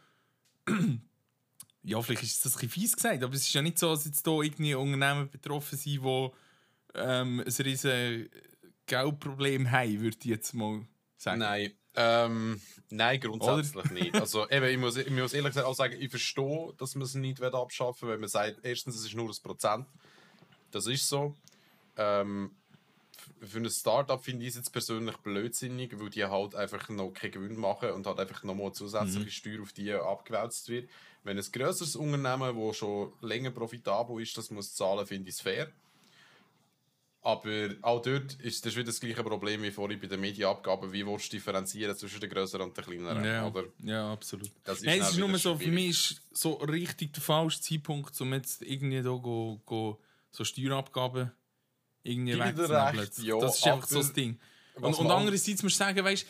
[1.84, 4.06] ja, vielleicht ist das ein bisschen fies gesagt, aber es ist ja nicht so, dass
[4.06, 6.30] jetzt da irgendwie Unternehmen betroffen sind, die
[6.96, 8.30] ähm, ein riesen
[8.86, 10.86] Geldproblem haben, würde ich jetzt mal
[11.18, 11.40] sagen.
[11.40, 11.74] Nein.
[11.96, 14.16] Ähm, nein, grundsätzlich nicht.
[14.16, 17.16] Also, eben, ich, muss, ich muss ehrlich gesagt auch sagen, ich verstehe, dass man es
[17.16, 19.86] nicht abschaffen will, weil man sagt, erstens, es ist nur ein Prozent.
[20.72, 21.36] Das ist so.
[21.98, 22.52] Ähm,
[23.42, 27.32] für ein Startup finde ich es jetzt persönlich blödsinnig, weil die halt einfach noch keinen
[27.32, 30.90] Gewinn machen und halt einfach nochmal zusätzliche Steuer auf die abgewälzt wird.
[31.24, 35.42] Wenn ein grösseres Unternehmen, das schon länger profitabel ist, das muss zahlen, finde ich es
[35.42, 35.72] fair.
[37.22, 40.92] Aber auch dort ist das wieder das gleiche Problem wie vorhin bei den Medienabgaben.
[40.94, 43.26] Wie willst du differenzieren zwischen den grösseren und den kleineren?
[43.26, 43.66] Ja, Oder?
[43.84, 44.50] ja, absolut.
[44.64, 48.20] Das ist Nein, es ist nur so, für mich ist so richtig der falsche Zeitpunkt,
[48.22, 50.00] um jetzt irgendwie da go, go,
[50.32, 51.32] so Steuerabgaben
[52.04, 53.10] irgendwie wegzunehmen.
[53.22, 54.40] ja, das ist einfach so das Ding.
[54.76, 56.26] Und, und andererseits musst du sagen, weißt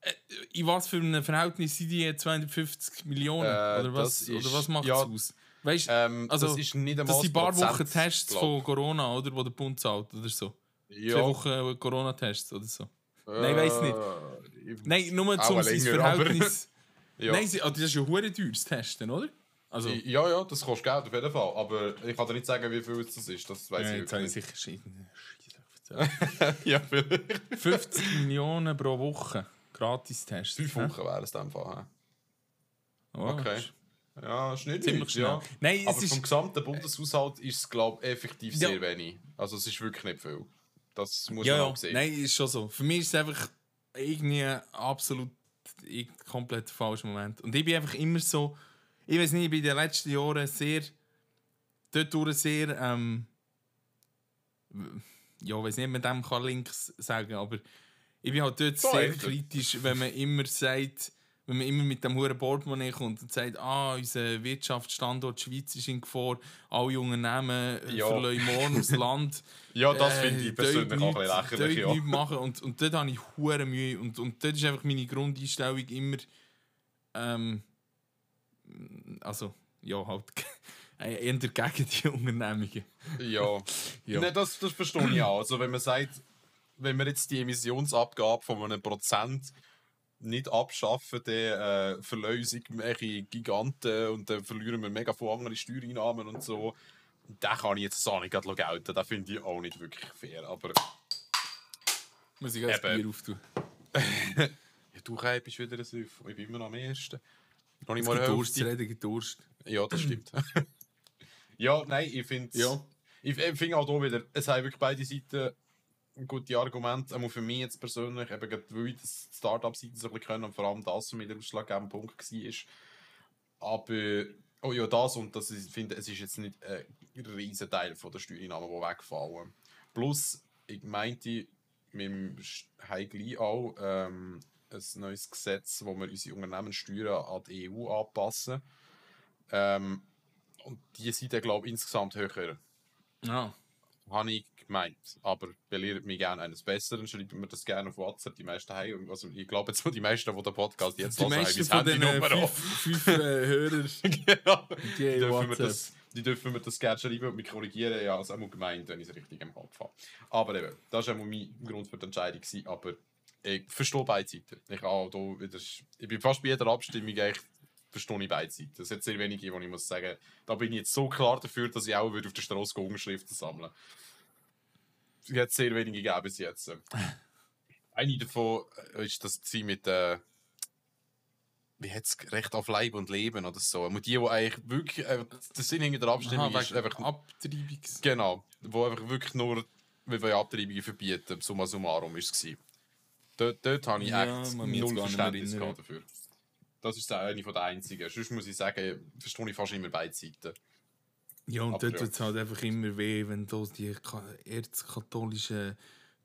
[0.00, 0.12] äh,
[0.52, 3.44] in was für einem Verhältnis sind die 250 Millionen?
[3.44, 5.34] Äh, oder, was, ist- oder was macht es ja, aus?
[5.62, 8.40] Weißt Ähm, Also, das ist nicht einmal das sind ein paar Wochen Tests glaub.
[8.40, 9.34] von Corona, oder?
[9.34, 10.54] Wo der Bund zahlt, oder so.
[10.88, 11.20] Zwei Ja.
[11.22, 12.88] Wochen Corona-Tests oder so.
[13.26, 14.86] Nein, weiss nicht.
[14.86, 16.66] Nein, nur zum sein Verhältnis.
[17.20, 17.32] Ja.
[17.32, 19.28] Nein, ah, das ist ja hure teuer, das Testen, oder?
[19.68, 21.52] Also, ja, ja, das kostet Geld auf jeden Fall.
[21.54, 23.50] Aber ich kann dir nicht sagen, wie viel es das ist.
[23.50, 24.82] Das weiß ja, ich jetzt habe ich sicher nicht.
[26.64, 27.22] ja, vielleicht.
[27.58, 29.44] 50 Millionen pro Woche
[29.74, 30.54] Gratis-Tests.
[30.56, 30.74] Fünf?
[30.76, 31.76] Wochen wäre es in dem Fall.
[31.76, 33.18] hä?
[33.18, 33.62] Oh, Okay.
[34.20, 35.24] Ja, ist nicht Ziemlich schnell.
[35.24, 35.40] ja.
[35.60, 38.68] Nein, Aber vom gesamten Bundeshaushalt ist es, glaube ich, effektiv Ja.
[38.68, 39.18] sehr wenig.
[39.36, 40.44] Also es ist wirklich nicht viel.
[40.94, 41.66] Das muss Ja, man ja.
[41.68, 41.94] auch sehen.
[41.94, 42.68] Nein, ist schon so.
[42.68, 43.48] Für mich ist es einfach
[43.94, 45.30] irgendwie absolut
[46.26, 47.40] komplett der falsche Moment.
[47.40, 48.56] Und ich bin einfach immer so.
[49.06, 50.82] Ich weiß nicht, ich bin in den letzten Jahren sehr.
[51.92, 52.78] Dort sehr.
[52.78, 53.26] Ähm,
[55.42, 57.58] ja, ich weiß nicht, man dem kann links sagen aber
[58.22, 61.12] ich bin halt dort sehr kritisch, wenn man immer sagt,
[61.50, 65.88] wenn man immer mit dem hohen Portemonnaie kommt und sagt, ah, unser Wirtschaftsstandort Schweiz ist
[65.88, 66.38] in Gefahr,
[66.68, 68.06] alle Unternehmen Ja.
[68.06, 69.42] verlassen morgen aus Land.
[69.74, 71.78] Ja, das Äh, finde ich persönlich auch ein bisschen lächerlich.
[71.78, 71.94] Ja.
[72.04, 72.36] machen.
[72.38, 73.98] Und, und dort habe ich hure Mühe.
[73.98, 76.18] Und, und dort ist einfach meine Grundeinstellung immer.
[77.14, 77.62] Ähm,
[79.20, 80.24] also, ja, halt.
[81.00, 81.50] eher gegen
[81.88, 82.84] die Unternehmungen.
[83.18, 83.58] Ja,
[84.06, 84.20] Ja.
[84.20, 85.38] Nee, das, das verstehe ich auch.
[85.38, 86.22] Also, wenn man sagt,
[86.76, 89.52] wenn wir jetzt die Emissionsabgabe von einem Prozent
[90.20, 95.56] nicht abschaffen, dann äh, verlieren uns irgendwelche Giganten und dann verlieren wir mega viele andere
[95.56, 96.74] Steuereinnahmen und so.
[97.40, 98.94] Da kann ich jetzt auch nicht gerade gelten.
[98.94, 100.46] Das finde ich auch nicht wirklich fair.
[100.48, 100.72] Aber
[102.40, 102.96] Muss ich Eben.
[102.96, 103.38] Bier auftun.
[104.36, 104.48] ja,
[105.04, 106.20] du bist wieder ein Süff.
[106.28, 107.20] Ich bin immer noch am ersten.
[107.86, 109.38] Noch nicht Es mal Durst, reden gibt Durst.
[109.64, 110.30] Ja, das stimmt.
[111.56, 112.84] ja, nein, ich finde Ja.
[113.22, 115.50] Ich ich finde auch hier wieder, es haben wirklich beide Seiten
[116.26, 117.16] gute Argumente.
[117.16, 120.54] Auch für mich jetzt persönlich, eben gerade weil das Startup-Seite so ein bisschen können und
[120.54, 123.72] vor allem das für mich der ausschlaggebende Punkt war.
[123.72, 124.24] Aber,
[124.62, 126.86] oh ja, das und das, ich finde, es ist jetzt nicht ein
[127.26, 129.52] riesen Teil von der Steuereinnahmen, die wegfallen.
[129.92, 131.46] Plus, ich meinte,
[131.92, 132.36] wir
[132.88, 134.40] haben gleich auch ähm,
[134.72, 138.62] ein neues Gesetz, wo wir unsere Unternehmenssteuern an die EU anpassen.
[139.50, 140.02] Ähm,
[140.64, 142.58] und die sind dann, glaube ich, insgesamt höher
[143.24, 143.54] Ja.
[144.08, 145.18] habe ich gemeint.
[145.22, 148.36] Aber belehrt mich gerne eines Besseren, schreibt mir das gerne auf WhatsApp.
[148.36, 151.32] Die meisten haben, also ich glaube jetzt die meisten, die den Podcast jetzt Die hören,
[151.32, 154.68] haben meisten mein von den äh, Handynummer fünf, fünf äh, Hörern, genau.
[154.70, 158.02] die Die haben dürfen, mir das, die dürfen mir das gerne schreiben und mich korrigieren.
[158.02, 159.92] Ja, also auch gemeint, wenn ich es richtig im Kopf habe.
[160.30, 162.40] Aber eben, das war mein Grund für die Entscheidung.
[162.40, 162.94] Gewesen, aber
[163.42, 164.60] ich verstehe beide Seiten.
[164.68, 167.44] Ich, auch da wieder, ich bin fast bei jeder Abstimmung eigentlich
[167.90, 168.80] verstehe ich beide Seiten.
[168.80, 170.16] Es hat sehr wenige, wo ich muss sagen,
[170.46, 173.34] da bin ich jetzt so klar dafür, dass ich auch würde auf der Straße Unterschriften
[173.34, 173.70] sammeln
[175.28, 176.72] Es hat sehr wenige gegeben bis jetzt.
[177.92, 178.64] Eine davon
[178.98, 180.18] ist das sie mit äh,
[181.80, 183.84] wie hat es Recht auf Leib und Leben oder so.
[183.84, 185.24] Und die, die eigentlich wirklich, äh,
[185.56, 188.00] der Sinn hinter der Abstimmung Aha, ist einfach Abtreibungs...
[188.02, 189.64] Genau, wo einfach wirklich nur,
[190.04, 192.40] wir wollen Abtreibungen verbieten, summa summarum ist es.
[192.40, 192.58] gewesen.
[193.38, 196.02] Dort, dort habe ich Ja, echt null Verständnis dafür.
[196.82, 198.08] Das ist eine von der einzigen.
[198.10, 200.52] Sonst muss ich sagen, verstehe ich fast immer beide Seiten.
[201.50, 205.76] Ja, und dort tut es halt einfach immer weh, wenn da die ka- erzkatholischen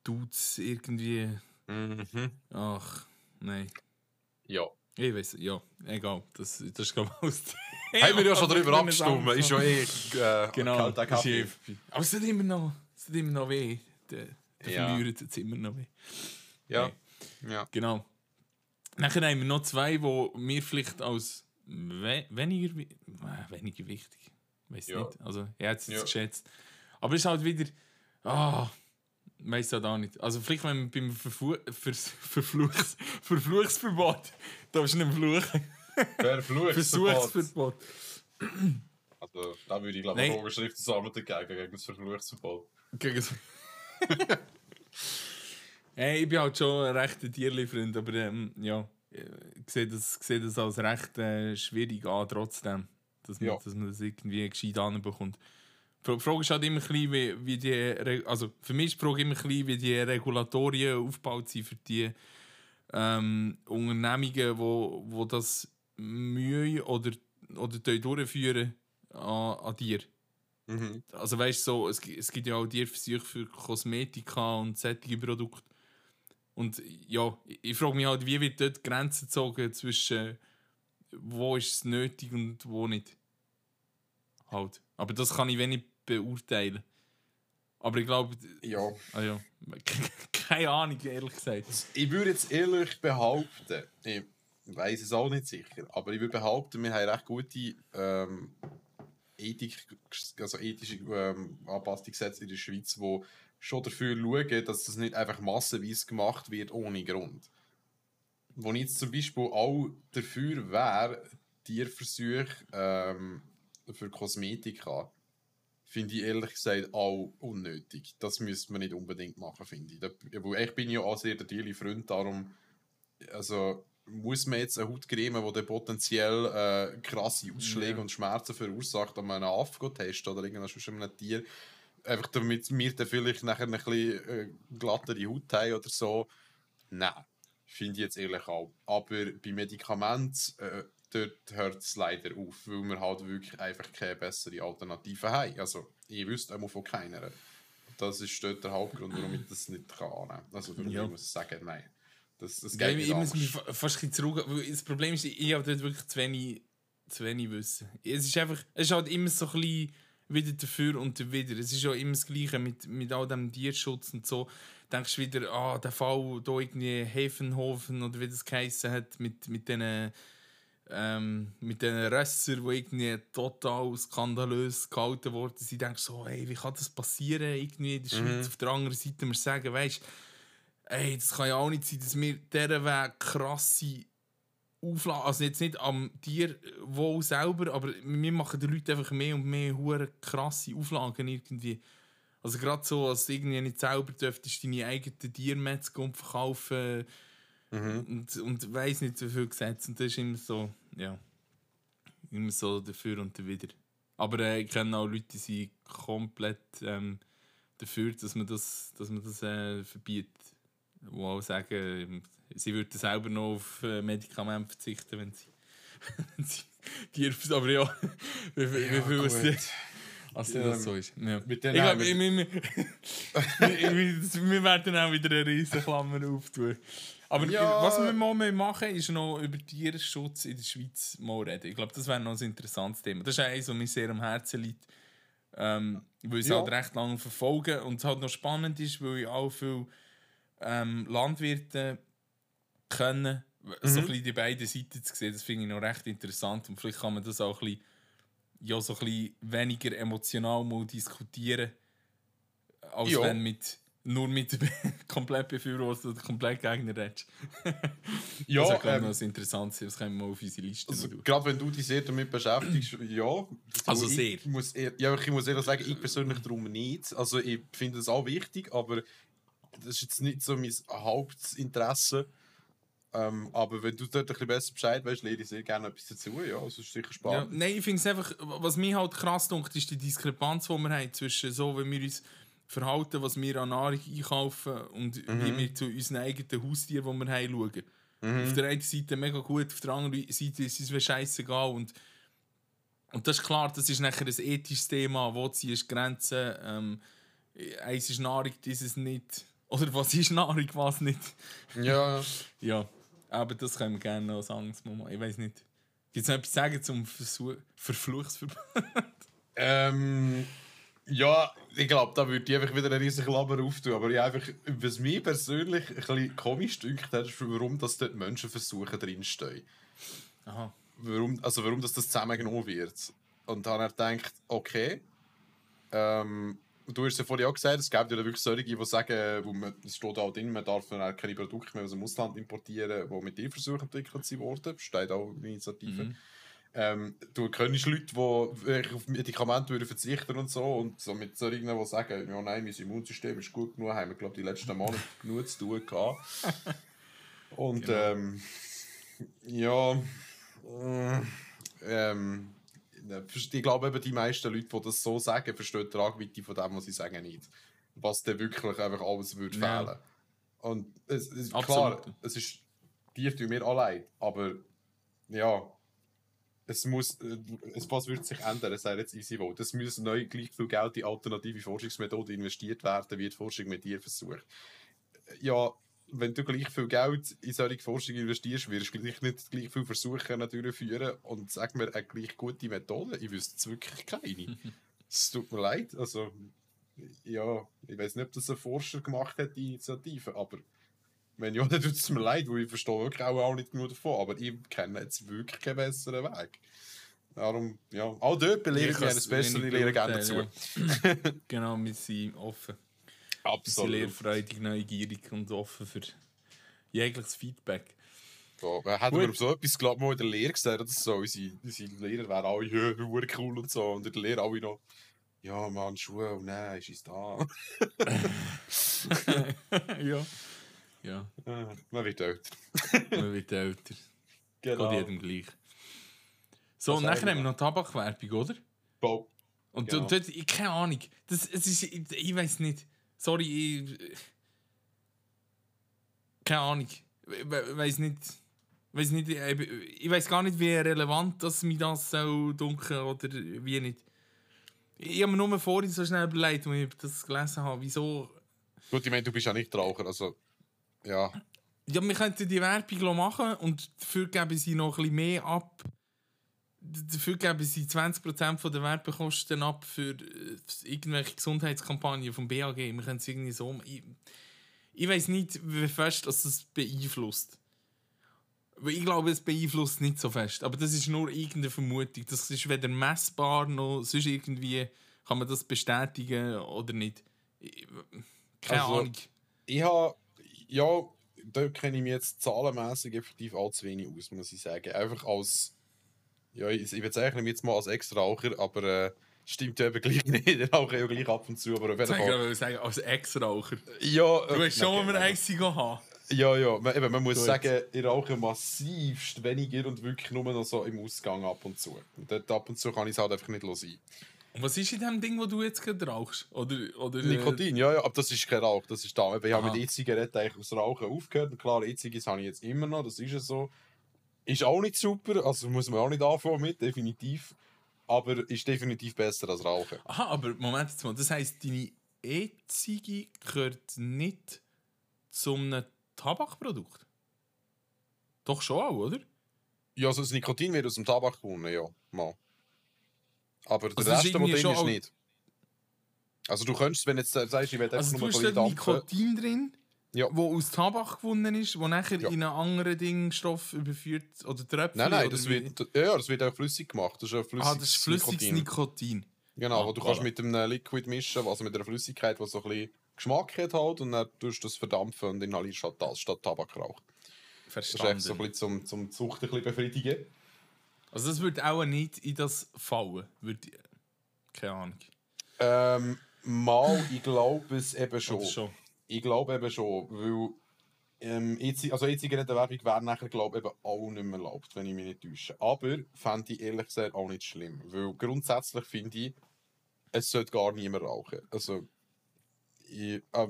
[0.03, 1.29] Dudes irgendwie...
[1.67, 2.31] Mhm.
[2.53, 3.07] Ach,
[3.39, 3.67] nein.
[4.47, 4.65] Ja.
[4.97, 6.23] Ich weiß, ja, egal.
[6.33, 7.43] Das, das ist glaube ich aus
[8.01, 9.27] Haben wir ja schon darüber abgestimmt.
[9.31, 11.45] Ist ja eh äh, Genau, ist eh.
[11.89, 13.77] Aber es tut immer noch, es tut immer noch weh.
[14.09, 14.27] Der,
[14.63, 14.87] der Ja.
[14.87, 15.85] Verlierer tut es immer noch weh.
[16.69, 16.91] Ja.
[17.49, 17.67] ja.
[17.71, 18.05] Genau.
[18.97, 22.85] Nachher haben wir noch zwei, die mir vielleicht als we weniger, äh,
[23.49, 24.31] weniger wichtig.
[24.69, 25.03] Weiß Ja.
[25.05, 25.21] nicht.
[25.21, 26.01] Also, er hat es Ja.
[26.01, 26.49] geschätzt.
[27.01, 27.65] Aber es ist halt wieder.
[28.23, 28.69] Ah,
[29.39, 30.19] weiß halt auch nicht.
[30.21, 34.31] Also, vielleicht, wenn man beim Vers Verfluchs Verfluchsverbot.
[34.71, 35.63] Da ist nicht fluchen.
[36.17, 36.73] Verflucht.
[36.73, 37.75] Versuchsverbot.
[39.19, 42.67] Also, da würde ich glaube ich eine Unterschrift sammeln dagegen, gegen das Verfluchtsverbot.
[42.99, 43.35] Gegen so.
[45.95, 50.39] hey, ich bin halt schon ein rechter Tierli-Freund, aber ähm, ja, ich sehe das, sehe
[50.39, 52.87] das als recht äh, schwierig an, trotzdem,
[53.27, 53.57] dass man, Ja.
[53.63, 55.37] dass man das irgendwie gescheit anbekommt.
[56.05, 59.05] Die Frage ist halt immer ein bisschen, wie, wie die, also für mich ist die
[59.05, 62.11] Frage immer ein bisschen, wie die Regulatorien aufgebaut sind für die
[62.93, 65.67] ähm, Unternehmungen, wo, wo das
[65.97, 67.11] Mühe oder,
[67.55, 68.75] oder durchführen
[69.13, 69.99] an, an dir.
[70.67, 71.03] Mhm.
[71.11, 75.63] Also weißt du, so, es, es gibt ja auch Tierversuche für Kosmetika und solche Produkte.
[76.53, 80.37] Und ja, ich, ich frage mich halt, wie wird dort die Grenze gezogen zwischen
[81.21, 83.15] wo ist es nötig und wo nicht.
[84.51, 84.81] Halt.
[84.97, 86.83] Aber das kann ich wenig beurteilen.
[87.79, 88.79] Aber ich glaube, Ja.
[89.13, 89.39] ah ja,
[90.31, 91.65] keine Ahnung, ehrlich gesagt.
[91.93, 94.23] Ich würde jetzt ehrlich behaupten, ich
[94.65, 98.55] weiß es auch nicht sicher, aber ich würde behaupten, wir haben recht gute ähm,
[99.37, 99.85] Ethik,
[100.39, 103.19] also ethische ähm, Anpassungsgesetze in der Schweiz, die
[103.59, 107.49] schon dafür schauen, dass das nicht einfach massenweise gemacht wird ohne Grund.
[108.55, 111.21] Wo ich jetzt zum Beispiel auch dafür wäre,
[111.63, 113.41] Tierversuche ähm,
[113.91, 115.11] für Kosmetika,
[115.83, 118.15] finde ich ehrlich gesagt auch unnötig.
[118.19, 119.99] Das müsste man nicht unbedingt machen, finde ich.
[119.99, 120.09] Da,
[120.43, 122.51] weil ich bin ja auch sehr der Tierli-Freund, darum
[123.31, 128.01] also muss man jetzt eine Hautcreme, die dann potenziell äh, krasse Ausschläge Ja.
[128.01, 131.43] und Schmerzen verursacht, an einem Affe testen oder irgendwas an einem Tier,
[132.03, 136.27] einfach damit wir dann vielleicht nachher ein bisschen äh, glattere Haut haben oder so.
[136.91, 137.13] Nein,
[137.75, 138.73] finde ich jetzt ehrlich auch.
[138.85, 144.15] Aber bei Medikamenten, äh, dort hört es leider auf, weil wir halt wirklich einfach keine
[144.15, 145.59] bessere Alternative haben.
[145.59, 147.31] Also, ich wüsste einmal von keiner.
[147.97, 150.41] Das ist dort der Hauptgrund, warum ich das nicht kann.
[150.51, 151.03] Also, warum Ja.
[151.03, 151.83] ich muss sagen, nein.
[152.37, 154.45] Das, das geht ich nicht muss mich fast ein bisschen zurück.
[154.69, 156.61] Das Problem ist, ich habe dort wirklich zu wenig,
[157.09, 157.87] zu wenig Wissen.
[158.03, 159.95] Es ist einfach, es ist halt immer so ein bisschen
[160.27, 161.57] wieder dafür und wieder.
[161.57, 164.49] Es ist ja immer das Gleiche mit, mit all dem Tierschutz und so.
[164.91, 169.47] Denkst du wieder, ah, der Fall da irgendwie Hefenhofen oder wie das geheißen hat, mit,
[169.47, 170.11] mit diesen
[170.91, 176.47] ähm, mit den Rösser, die irgendwie total skandalös gehalten worden sind, denkst du so, ey,
[176.47, 178.47] wie kann das passieren, irgendwie in der Schweiz?
[178.47, 180.01] Auf der anderen Seite, wir sagen, weißt
[180.85, 184.05] ey, das kann ja auch nicht sein, dass wir dieser Weg krasse
[184.93, 189.45] Auflagen, also jetzt nicht am Tierwohl selber, aber wir machen den Leuten einfach mehr und
[189.45, 191.81] mehr hure krasse Auflagen irgendwie.
[192.41, 197.05] Also gerade so, als irgendwie nicht selber dürftest deine eigenen Tiermetzger verkaufen
[197.71, 199.89] und, und weiss nicht so viel Gesetze.
[199.89, 201.17] Und das ist immer so, ja,
[202.31, 203.69] immer so dafür und dawider.
[204.17, 207.19] Aber äh, ich kenne auch Leute, die sind komplett ähm,
[207.77, 210.31] dafür, dass man das, dass man das äh, verbietet.
[211.01, 212.23] Die auch sagen,
[212.53, 215.47] sie würden selber noch auf äh, Medikamente verzichten, wenn sie,
[216.37, 216.61] wenn sie
[217.11, 217.35] Tiere...
[217.55, 217.95] Aber ja,
[218.55, 219.69] wie, wie, wie viel es gut.
[220.35, 221.13] also das so ist.
[221.17, 221.39] Ja.
[221.45, 222.47] mit Ich den glaube, haben wir,
[223.93, 226.77] wir- werden auch wieder eine riesen Klammer auftun.
[227.29, 227.81] Aber Ja.
[227.81, 231.67] was wir mal machen ist noch über Tierschutz in der Schweiz mal reden.
[231.67, 233.23] Ich glaube, das wäre noch ein interessantes Thema.
[233.23, 234.85] Das ist eines, was mir sehr am Herzen liegt.
[235.57, 236.57] Ähm, weil ich es Ja.
[236.61, 239.87] halt recht lange verfolge und es halt noch spannend ist, weil ich auch viele
[240.61, 241.97] ähm, Landwirte
[242.89, 243.43] können,
[243.81, 246.79] so ein bisschen die beiden Seiten zu sehen, das finde ich noch recht interessant und
[246.79, 247.83] vielleicht kann man das auch ein bisschen,
[248.61, 251.71] ja, so ein bisschen weniger emotional mal diskutieren,
[252.93, 253.21] als Ja.
[253.21, 254.57] wenn mit nur mit
[255.07, 257.25] komplett Befürworter oder komplett Gegner redest.
[258.47, 261.09] Ja, das ist ähm, noch ein interessantes, das können wir mal auf unsere Liste Also,
[261.09, 263.47] gerade wenn du dich sehr damit beschäftigst, ja.
[263.87, 264.37] Also ich sehr.
[264.45, 267.15] Muss eher, ja, ich muss ehrlich sagen, ich persönlich darum nicht.
[267.15, 269.01] Also ich finde das auch wichtig, aber
[269.77, 272.27] das ist jetzt nicht so mein Hauptinteresse.
[273.15, 276.07] Ähm, aber wenn du dort ein bisschen besser Bescheid weißt, lehre ich sehr gerne etwas
[276.07, 276.41] dazu.
[276.43, 277.53] Ja, das ist sicher Ja, spannend.
[277.57, 280.89] nein, ich finde es einfach, was mir halt krass dunkt, ist die Diskrepanz, die wir
[280.89, 282.21] haben zwischen so, wie wir uns
[282.67, 287.33] verhalten, was wir an Nahrung einkaufen und wie wir zu unseren eigenen Haustieren, die wir
[287.33, 287.83] haben, schauen.
[288.47, 291.93] Auf der einen Seite mega gut, auf der anderen Seite ist es mir scheißegal und
[293.11, 297.01] und das ist klar, das ist nachher ein ethisches Thema, wo ziehst du Grenzen, ähm,
[297.81, 299.45] eins ist Nahrung, dieses nicht.
[299.69, 301.19] Oder was ist Nahrung, was nicht.
[301.81, 302.21] Ja,
[302.59, 302.89] Ja,
[303.35, 304.73] aber das können wir gerne noch sagen.
[304.83, 305.11] Moment.
[305.11, 305.63] Ich weiß nicht.
[306.13, 308.57] Gibt es noch etwas sagen zum Versuch, Verfluchsverbot?
[309.55, 310.45] ähm,
[311.07, 313.93] ja, ich glaube, da würde ich einfach wieder eine riesige Klammer auftun.
[313.93, 318.97] Aber ich einfach, was mich persönlich ein bisschen komisch dünkt, ist, warum dass dort Menschenversuche
[318.97, 319.63] drinstehen.
[320.45, 320.71] Aha.
[320.97, 323.13] warum, also warum das, das zusammengenommen wird.
[323.45, 325.01] Und dann habe ich gedacht, okay,
[325.91, 326.57] ähm,
[326.87, 329.73] du hast ja vorhin auch gesagt, es gibt ja wirklich solche, die sagen, wo man,
[329.83, 333.23] es steht auch drin, man darf dann keine Produkte mehr aus dem Ausland importieren, die
[333.23, 334.77] mit Tierversuchen entwickelt sind worden.
[334.77, 336.05] Steht auch in Initiative.
[336.05, 336.15] Mhm.
[336.77, 341.65] Ähm, du kennst Leute, die auf Medikamente würden verzichten und so und so mit solchen,
[341.65, 344.99] die sagen, ja nein, mein Immunsystem ist gut genug, haben wir glaube die letzten Monate
[345.21, 346.19] genug zu tun gehabt.
[347.55, 348.11] Und Genau.
[348.11, 348.41] ähm,
[349.45, 349.93] ja,
[350.67, 351.21] äh,
[351.87, 352.54] ähm,
[353.33, 356.75] ich glaube eben die meisten Leute, die das so sagen, verstehen die Tragweite von dem,
[356.75, 357.49] was sie sagen, nicht.
[357.95, 359.85] Was dann wirklich einfach alles würde Ja.
[359.85, 359.97] fehlen.
[360.59, 362.59] Und es, es, klar, es ist,
[363.15, 364.55] dir tun mir auch leid, aber
[365.29, 365.71] ja,
[366.67, 367.37] es muss, äh,
[367.75, 369.53] es, was wird sich ändern, es sei jetzt easy wohl.
[369.59, 373.83] Es muss neu gleich viel Geld in alternative Forschungsmethoden investiert werden, wie die Forschung mit
[373.83, 374.43] dir versucht.
[375.41, 375.71] Ja,
[376.11, 379.85] wenn du gleich viel Geld in solche Forschung investierst, wirst du gleich nicht gleich viel
[379.85, 383.17] Versuche können durchführen und sag mir eine gleich gute Methode.
[383.17, 384.57] Ich wüsste es wirklich keine.
[385.09, 385.95] es tut mir leid.
[385.95, 386.31] Also,
[387.23, 390.57] ja, ich weiß nicht, ob das ein Forscher gemacht hat, die Initiative, aber
[391.37, 393.89] wenn ja, dann tut es mir leid, weil ich verstehe wirklich auch, auch nicht genug
[393.89, 396.59] davon, aber ich kenne jetzt wirklich keinen besseren Weg.
[397.33, 400.35] Darum, ja, auch dort belehre ich mich eines Besseren, ich lehre gerne dazu.
[400.35, 401.15] Ja.
[401.49, 402.75] genau, wir sind offen.
[403.45, 403.91] Wir Absolut.
[403.91, 406.01] lehrfreudig, neugierig und offen für
[406.91, 407.95] jegliches Feedback.
[408.59, 409.27] So, hat Gut.
[409.27, 412.45] mir so etwas glaub, mal in der Lehre gesagt, dass so, unsere, unsere Lehrer wären
[412.45, 413.91] alle hure cool und so.
[413.91, 414.79] Und in der Lehre alle noch,
[415.43, 417.37] ja, Mann, Schuhe, und nein, ist es da.
[420.01, 420.25] ja.
[421.03, 422.55] Ja, Äh, Man wird älter.
[423.11, 423.95] man wird älter.
[424.61, 424.89] Genau.
[424.89, 425.45] Geht jedem gleich.
[426.79, 427.43] So, Was und nachher haben wir wir?
[427.43, 428.55] noch Tabakwerbung, oder?
[428.99, 429.29] Bo.
[429.71, 430.01] Und Genau.
[430.01, 430.97] und dort, ich, keine Ahnung.
[431.27, 432.87] Das, es ist, ich, ich weiß nicht.
[433.17, 433.45] Sorry,
[433.99, 434.17] ich.
[436.43, 436.87] Keine Ahnung.
[436.87, 438.17] Ich we- weiß nicht.
[438.93, 443.27] Weiß nicht ich, ich weiß gar nicht, wie relevant das mir das soll dunkeln oder
[443.31, 443.99] wie nicht.
[444.97, 448.29] Ich habe mir nur vorhin so schnell überlegt, als ich das gelesen habe, wieso.
[448.89, 450.37] Gut, ich meine, du bist ja nicht Raucher, also,
[451.03, 451.29] ja.
[451.87, 455.83] Ja, wir könnten die Werbung machen und dafür geben sie noch ein bisschen mehr ab.
[457.11, 462.77] Dafür geben sie 20% von der Werbekosten ab für äh, irgendwelche Gesundheitskampagnen vom BAG.
[462.77, 463.79] Wir können es irgendwie so.
[463.85, 464.03] Ich,
[464.93, 467.57] ich weiß nicht, wie fest dass das beeinflusst.
[468.85, 470.63] Ich glaube, es beeinflusst nicht so fest.
[470.63, 472.25] Aber das ist nur irgendeine Vermutung.
[472.29, 474.87] Das ist weder messbar noch sonst irgendwie
[475.25, 477.23] kann man das bestätigen oder nicht.
[477.59, 477.87] Ich-
[478.61, 479.13] Keine Also, Ahnung.
[479.65, 480.15] Ich habe,
[480.67, 481.01] ja,
[481.45, 484.91] da kenne ich mich jetzt zahlenmässig effektiv allzu wenig aus, muss ich sagen.
[484.93, 485.74] Einfach als,
[486.55, 489.11] ja, ich, ich bezeichne mich jetzt mal als Ex-Raucher, aber äh,
[489.45, 490.47] stimmt ja eben gleich nicht.
[490.47, 492.39] Ich rauche ja gleich ab und zu, aber auf jeden Ich Fall.
[492.39, 493.77] wollte sagen, als Ex-Raucher.
[494.01, 495.21] Ja, Du äh, hast schon nein, mal nein.
[495.23, 495.99] eins haben.
[496.31, 497.45] Ja, ja, man, eben, man muss Gut.
[497.45, 501.99] sagen, ich rauche massivst weniger und wirklich nur noch so im Ausgang ab und zu.
[502.17, 503.99] Und dort ab und zu kann ich es halt einfach nicht sein.
[504.53, 506.47] Und was ist in dem Ding, wo du jetzt gerade rauchst?
[506.51, 509.37] Oder, oder, äh, Nikotin, ja, ja, aber das ist kein Rauch, das ist da.
[509.37, 511.51] Ich habe mit E-Zigaretten eigentlich aus Rauchen aufgehört.
[511.51, 513.69] Und klar, E-Zigaretten habe ich jetzt immer noch, das ist ja so.
[514.45, 517.55] Ist auch nicht super, also muss man auch nicht anfangen mit, definitiv.
[518.07, 519.97] Aber ist definitiv besser als Rauchen.
[520.05, 521.15] Aha, aber Moment jetzt mal.
[521.15, 521.91] Das heisst, deine
[522.21, 524.61] E-Ziege gehört nicht
[525.31, 525.83] zu einem
[526.15, 527.05] Tabakprodukt?
[528.43, 529.19] Doch schon auch, oder?
[529.95, 531.87] Ja, also das Nikotin wird aus dem Tabak gewonnen, ja.
[532.11, 532.35] Mal.
[533.65, 535.11] Aber der Also das ist Rest, der drin ist, auch- nicht.
[536.47, 538.45] Also du könntest, wenn du jetzt sagst, ich will einfach Also nur du mal hast
[538.45, 538.93] ein da bisschen dampfen.
[538.93, 539.77] Nikotin drin,
[540.15, 540.27] Ja.
[540.31, 542.29] wo aus Tabak gewonnen ist, wo nachher Ja.
[542.29, 546.53] in einen anderen Dingstoff überführt oder Tröpfchen Nein, nein, das wird, ja, das wird auch
[546.55, 547.21] flüssig gemacht.
[547.21, 549.25] Das ist ein flüssiges, Ah, das ist flüssiges Nikotin.
[549.57, 550.23] Genau, Ah, wo du kannst voilà.
[550.23, 554.01] mit einem Liquid mischen, also mit einer Flüssigkeit, die so ein bisschen Geschmack hat halt,
[554.01, 557.01] und dann tust du das verdampfen und inhalierst halt das statt Tabakrauch.
[557.73, 558.37] Das ist so ein Verstanden.
[558.37, 560.25] bisschen zum, zum Zucht ein bisschen befriedigen.
[561.11, 563.25] Also das würde auch nicht in das fallen.
[563.41, 563.59] Würde,
[564.53, 564.97] keine Ahnung.
[565.59, 568.45] Ähm, mal, ich glaube es eben schon.
[568.45, 568.69] Schon.
[569.07, 570.49] Ich glaube eben schon, weil
[571.21, 571.57] ähm,
[571.91, 575.21] also E-Zigarettenwerbung wäre nachher glaube ich eben auch nicht mehr erlaubt, wenn ich mich nicht
[575.21, 575.55] täusche.
[575.61, 579.33] Aber fände ich ehrlich gesagt auch nicht schlimm, weil grundsätzlich finde ich,
[580.11, 581.39] es sollte gar niemand rauchen.
[581.51, 581.87] Also
[582.87, 583.43] ich, äh,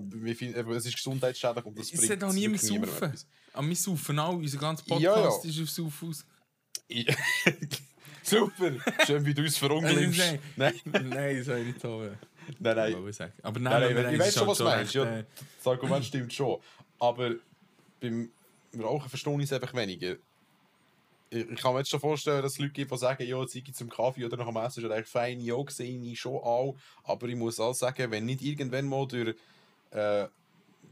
[0.59, 3.07] eben, es ist gesundheitsschädlich und das Es sollte auch niemand wirklich niemandem saufen.
[3.09, 3.27] etwas.
[3.53, 4.35] Aber wir saufen auch.
[4.35, 5.49] Unser ganzer Ja, Podcast ja.
[5.51, 6.25] ist auf Saufen aus.
[8.23, 8.71] Super,
[9.05, 10.39] schön wie du uns verunglimpfst.
[10.55, 12.11] Nein, Nein, das soll ich nicht äh,
[12.59, 12.93] nein, nein.
[12.93, 13.33] wollen sagen.
[13.41, 14.95] Aber nein, Nein, nein, ich weiß schon, halt was du meinst.
[14.95, 15.23] recht, Ja, äh,
[15.57, 16.59] das Argument stimmt schon.
[16.99, 17.31] Aber
[18.01, 18.29] beim
[18.79, 20.15] Rauchen verstehe ich es einfach weniger.
[21.29, 23.55] Ich, ich kann mir jetzt schon vorstellen, dass es Leute gibt, die sagen, ja, jetzt
[23.55, 25.39] ich zum Kaffee oder nach dem Essen ist eigentlich fein.
[25.41, 26.75] Ja, sehe ich schon auch.
[27.03, 29.35] Aber ich muss auch sagen, wenn nicht irgendwann mal durch
[29.91, 30.27] äh,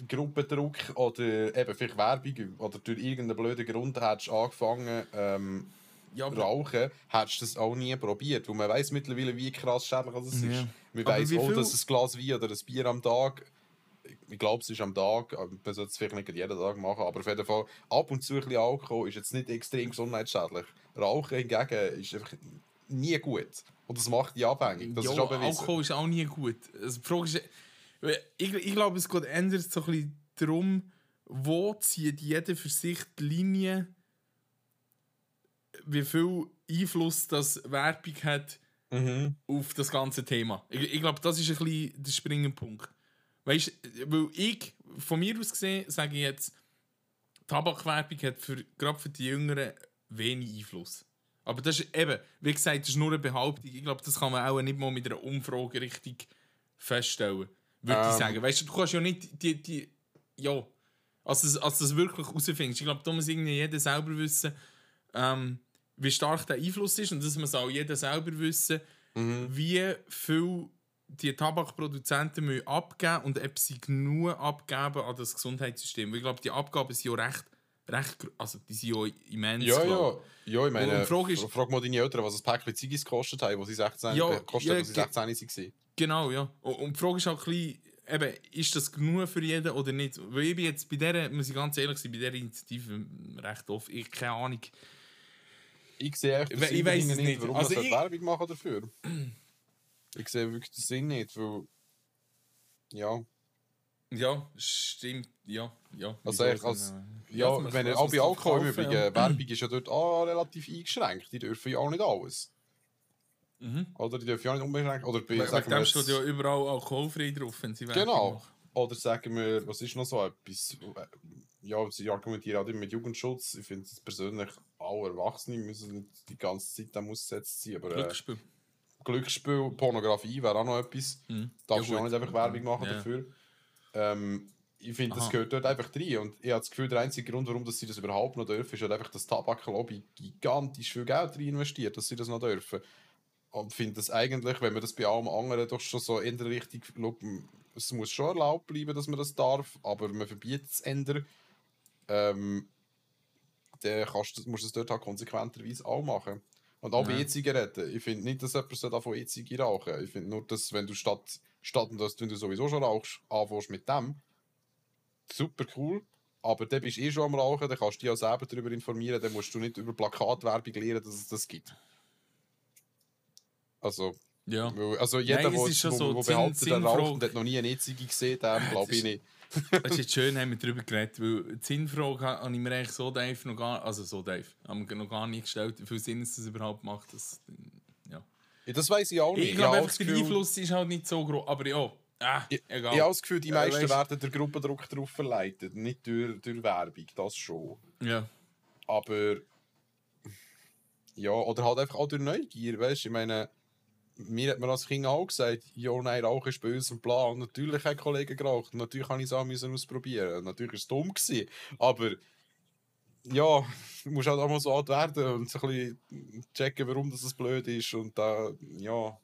[0.08, 5.68] Gruppendruck oder eben vielleicht Werbung oder durch irgendeinen blöden Grund hättest angefangen ähm,
[6.16, 8.48] Ja, rauchen, hättest du das auch nie probiert.
[8.48, 10.44] Weil man weiß mittlerweile, wie krass schädlich das ist.
[10.44, 10.68] Ja.
[10.94, 13.46] Man weiß auch, dass ein Glas Wein oder ein Bier am Tag,
[14.30, 17.20] ich glaube, es ist am Tag, man sollte es vielleicht nicht jeden Tag machen, aber
[17.20, 20.66] auf jeden Fall ab und zu ein bisschen Alkohol ist jetzt nicht extrem gesundheitsschädlich.
[20.98, 22.34] Rauchen hingegen ist einfach
[22.88, 23.64] nie gut.
[23.88, 24.96] Und das macht die abhängig.
[24.96, 25.60] Das ja, ist auch bewiesen.
[25.60, 26.58] Alkohol ist auch nie gut.
[26.82, 27.42] Also die Frage ist,
[28.38, 30.92] ich, ich glaube, es geht ändert so ein bisschen darum,
[31.26, 33.88] wo zieht jeder für sich die Linie,
[35.86, 38.60] wie viel Einfluss das Werbung hat
[38.92, 39.36] Mhm.
[39.48, 40.64] auf das ganze Thema.
[40.70, 42.88] Ich, ich glaube, das ist ein bisschen der springende Punkt.
[43.44, 46.54] Weißt du, weil ich, von mir aus gesehen, sage ich jetzt,
[47.48, 49.74] Tabakwerbung hat für, gerade für die Jüngeren
[50.10, 51.06] wenig Einfluss.
[51.44, 53.70] Aber das ist eben, wie gesagt, das ist nur eine Behauptung.
[53.74, 56.28] Ich glaube, das kann man auch nicht mal mit einer Umfrage richtig
[56.78, 57.50] feststellen.
[57.82, 58.20] Würde ich Ähm.
[58.20, 58.42] sagen.
[58.42, 59.62] Weißt du, du kannst ja nicht die.
[59.62, 59.90] die
[60.40, 60.66] ja.
[61.26, 62.80] Als du als du das wirklich herausfindest.
[62.80, 64.54] Ich glaube, da muss irgendwie jeder selber wissen,
[65.14, 65.60] ähm,
[66.04, 67.12] wie stark der Einfluss ist.
[67.12, 68.80] Und das muss auch jeder selber wissen,
[69.16, 69.48] Mhm.
[69.52, 70.66] wie viel
[71.08, 76.10] die Tabakproduzenten müssen abgeben und ob sie genug abgeben an das Gesundheitssystem.
[76.10, 77.46] Weil ich glaube, die Abgaben sind ja recht,
[77.88, 79.66] recht also die sind ja immens.
[79.66, 80.18] Ja, ja.
[80.46, 83.42] Ja, ich meine, Und Frage ist- frag mal deine Eltern, was ein Päckchen Ziggis gekostet
[83.44, 85.74] haben, wo sie 16, Ja, äh, gekostet ja, wo sie ge- 16 waren.
[85.96, 86.52] Genau, ja.
[86.62, 89.92] Und, und die Frage ist auch ein bisschen, eben, ist das genug für jeden oder
[89.92, 90.20] nicht?
[90.34, 93.06] Weil ich bin jetzt bei dieser, muss ich ganz ehrlich sein, bei dieser Initiative
[93.38, 94.60] recht oft, ich keine Ahnung.
[95.98, 98.24] Ich sehe echt den Ich Sinn weiss dahinter es nicht, warum Also man ich- Werbung
[98.24, 98.90] machen dafür.
[100.16, 101.64] Ich sehe wirklich den Sinn nicht, weil...
[102.92, 103.20] Ja,
[104.12, 106.16] Ja, stimmt, ja, ja.
[106.24, 106.94] Also echt als-
[107.30, 109.16] ja, man wenn kann auch bei Alkohol im Übrigen, ja.
[109.16, 111.32] Werbung ist ja dort auch relativ eingeschränkt.
[111.32, 112.52] Die dürfen ja auch nicht alles.
[113.58, 113.88] Mhm.
[113.98, 115.08] Oder die dürfen ja auch nicht unbeschränkt.
[115.08, 118.32] Oder bei, Wegen sagen wir dem steht ja überall alkoholfrei drauf, wenn sie Werbung Genau.
[118.34, 118.53] machen.
[118.74, 120.78] Oder sagen wir, was ist noch so etwas?
[121.62, 123.54] Ja, sie argumentieren auch immer mit Jugendschutz.
[123.56, 124.50] Ich finde es persönlich,
[124.80, 127.76] alle Erwachsene müssen nicht die ganze Zeit dem ausgesetzt sein.
[127.78, 128.38] Aber äh, Glücksspiel.
[129.06, 131.22] Glücksspiel, Pornografie wäre auch noch etwas.
[131.28, 131.52] Mhm.
[131.68, 132.94] Darfst Ja, du auch nicht einfach Werbung machen Ja.
[132.94, 133.26] dafür.
[133.94, 134.50] Ähm,
[134.80, 136.18] ich finde, das gehört dort einfach rein.
[136.18, 138.74] Und ich habe das Gefühl, der einzige Grund, warum dass sie das überhaupt noch dürfen,
[138.76, 142.82] ist halt einfach, dass Tabaklobby gigantisch viel Geld rein investiert, dass sie das noch dürfen.
[143.52, 146.48] Und finde das eigentlich, wenn man das bei allem anderen doch schon so in der
[146.48, 147.22] Richtung schaut,
[147.76, 151.26] es muss schon erlaubt bleiben, dass man das darf, aber man verbietet es ändern.
[152.08, 152.68] Ähm,
[153.82, 156.42] dann kannst, du- musst du es dort halt konsequenterweise auch machen.
[156.82, 157.20] Und auch bei Ja.
[157.20, 157.96] E-Zigaretten.
[157.96, 161.40] Ich finde nicht, dass jemand davon E-Zige rauchen Ich finde nur, dass wenn du statt,
[161.62, 164.16] statt dass wenn du sowieso schon rauchst, anfängst mit dem,
[165.32, 166.06] super cool.
[166.42, 168.70] Aber dann bist du eh schon am Rauchen, dann kannst du dich auch selber darüber
[168.72, 171.74] informieren, dann musst du nicht über Plakatwerbung lernen, dass es das gibt.
[173.82, 174.16] Also,
[174.46, 174.74] Ja.
[175.00, 178.04] also jeder, es wo, so die Sinn- behauptet, er raucht hat noch nie eine E-Zige
[178.06, 179.24] gesehen, dem glaube ich nicht.
[179.84, 182.72] Das ist jetzt schön, haben wir darüber geredet, weil die Sinnfrage ha- habe ich mir
[182.76, 185.86] eigentlich so Dave noch gar, also so Dave, haben wir noch gar nicht gestellt, wie
[185.86, 187.14] viel Sinn es das überhaupt macht.
[187.14, 187.40] Das,
[188.10, 188.20] ja.
[188.66, 189.50] Ja, das weiß ich auch nicht.
[189.52, 191.92] Ich glaube einfach, das der Einfluss ist halt nicht so groß, aber ja,
[192.22, 192.96] ah, Ich, egal.
[192.96, 196.64] ich habe das Gefühl, die meisten weisst- werden durch Gruppendruck darauf verleitet, nicht durch, durch
[196.64, 197.78] Werbung, das schon.
[198.02, 198.28] ja.
[198.88, 199.36] Aber
[201.16, 203.10] ja, oder halt einfach auch durch Neugier, weißt du?
[203.10, 203.50] Ich meine,
[204.18, 207.26] mir hat man als Kind auch gesagt, ja, nein, Rauchen ist böse und bla.
[207.26, 208.74] Und natürlich haben Kollegen geraucht.
[208.74, 210.44] Natürlich habe ich es auch müssen ausprobieren.
[210.44, 211.14] Natürlich war es dumm.
[211.14, 211.50] Gewesen.
[211.80, 212.12] Aber
[213.26, 213.66] ja,
[214.04, 217.34] du musst halt auch mal so alt werden und so ein bisschen checken, warum das
[217.34, 217.94] blöd ist.
[217.94, 219.18] Und da, ja.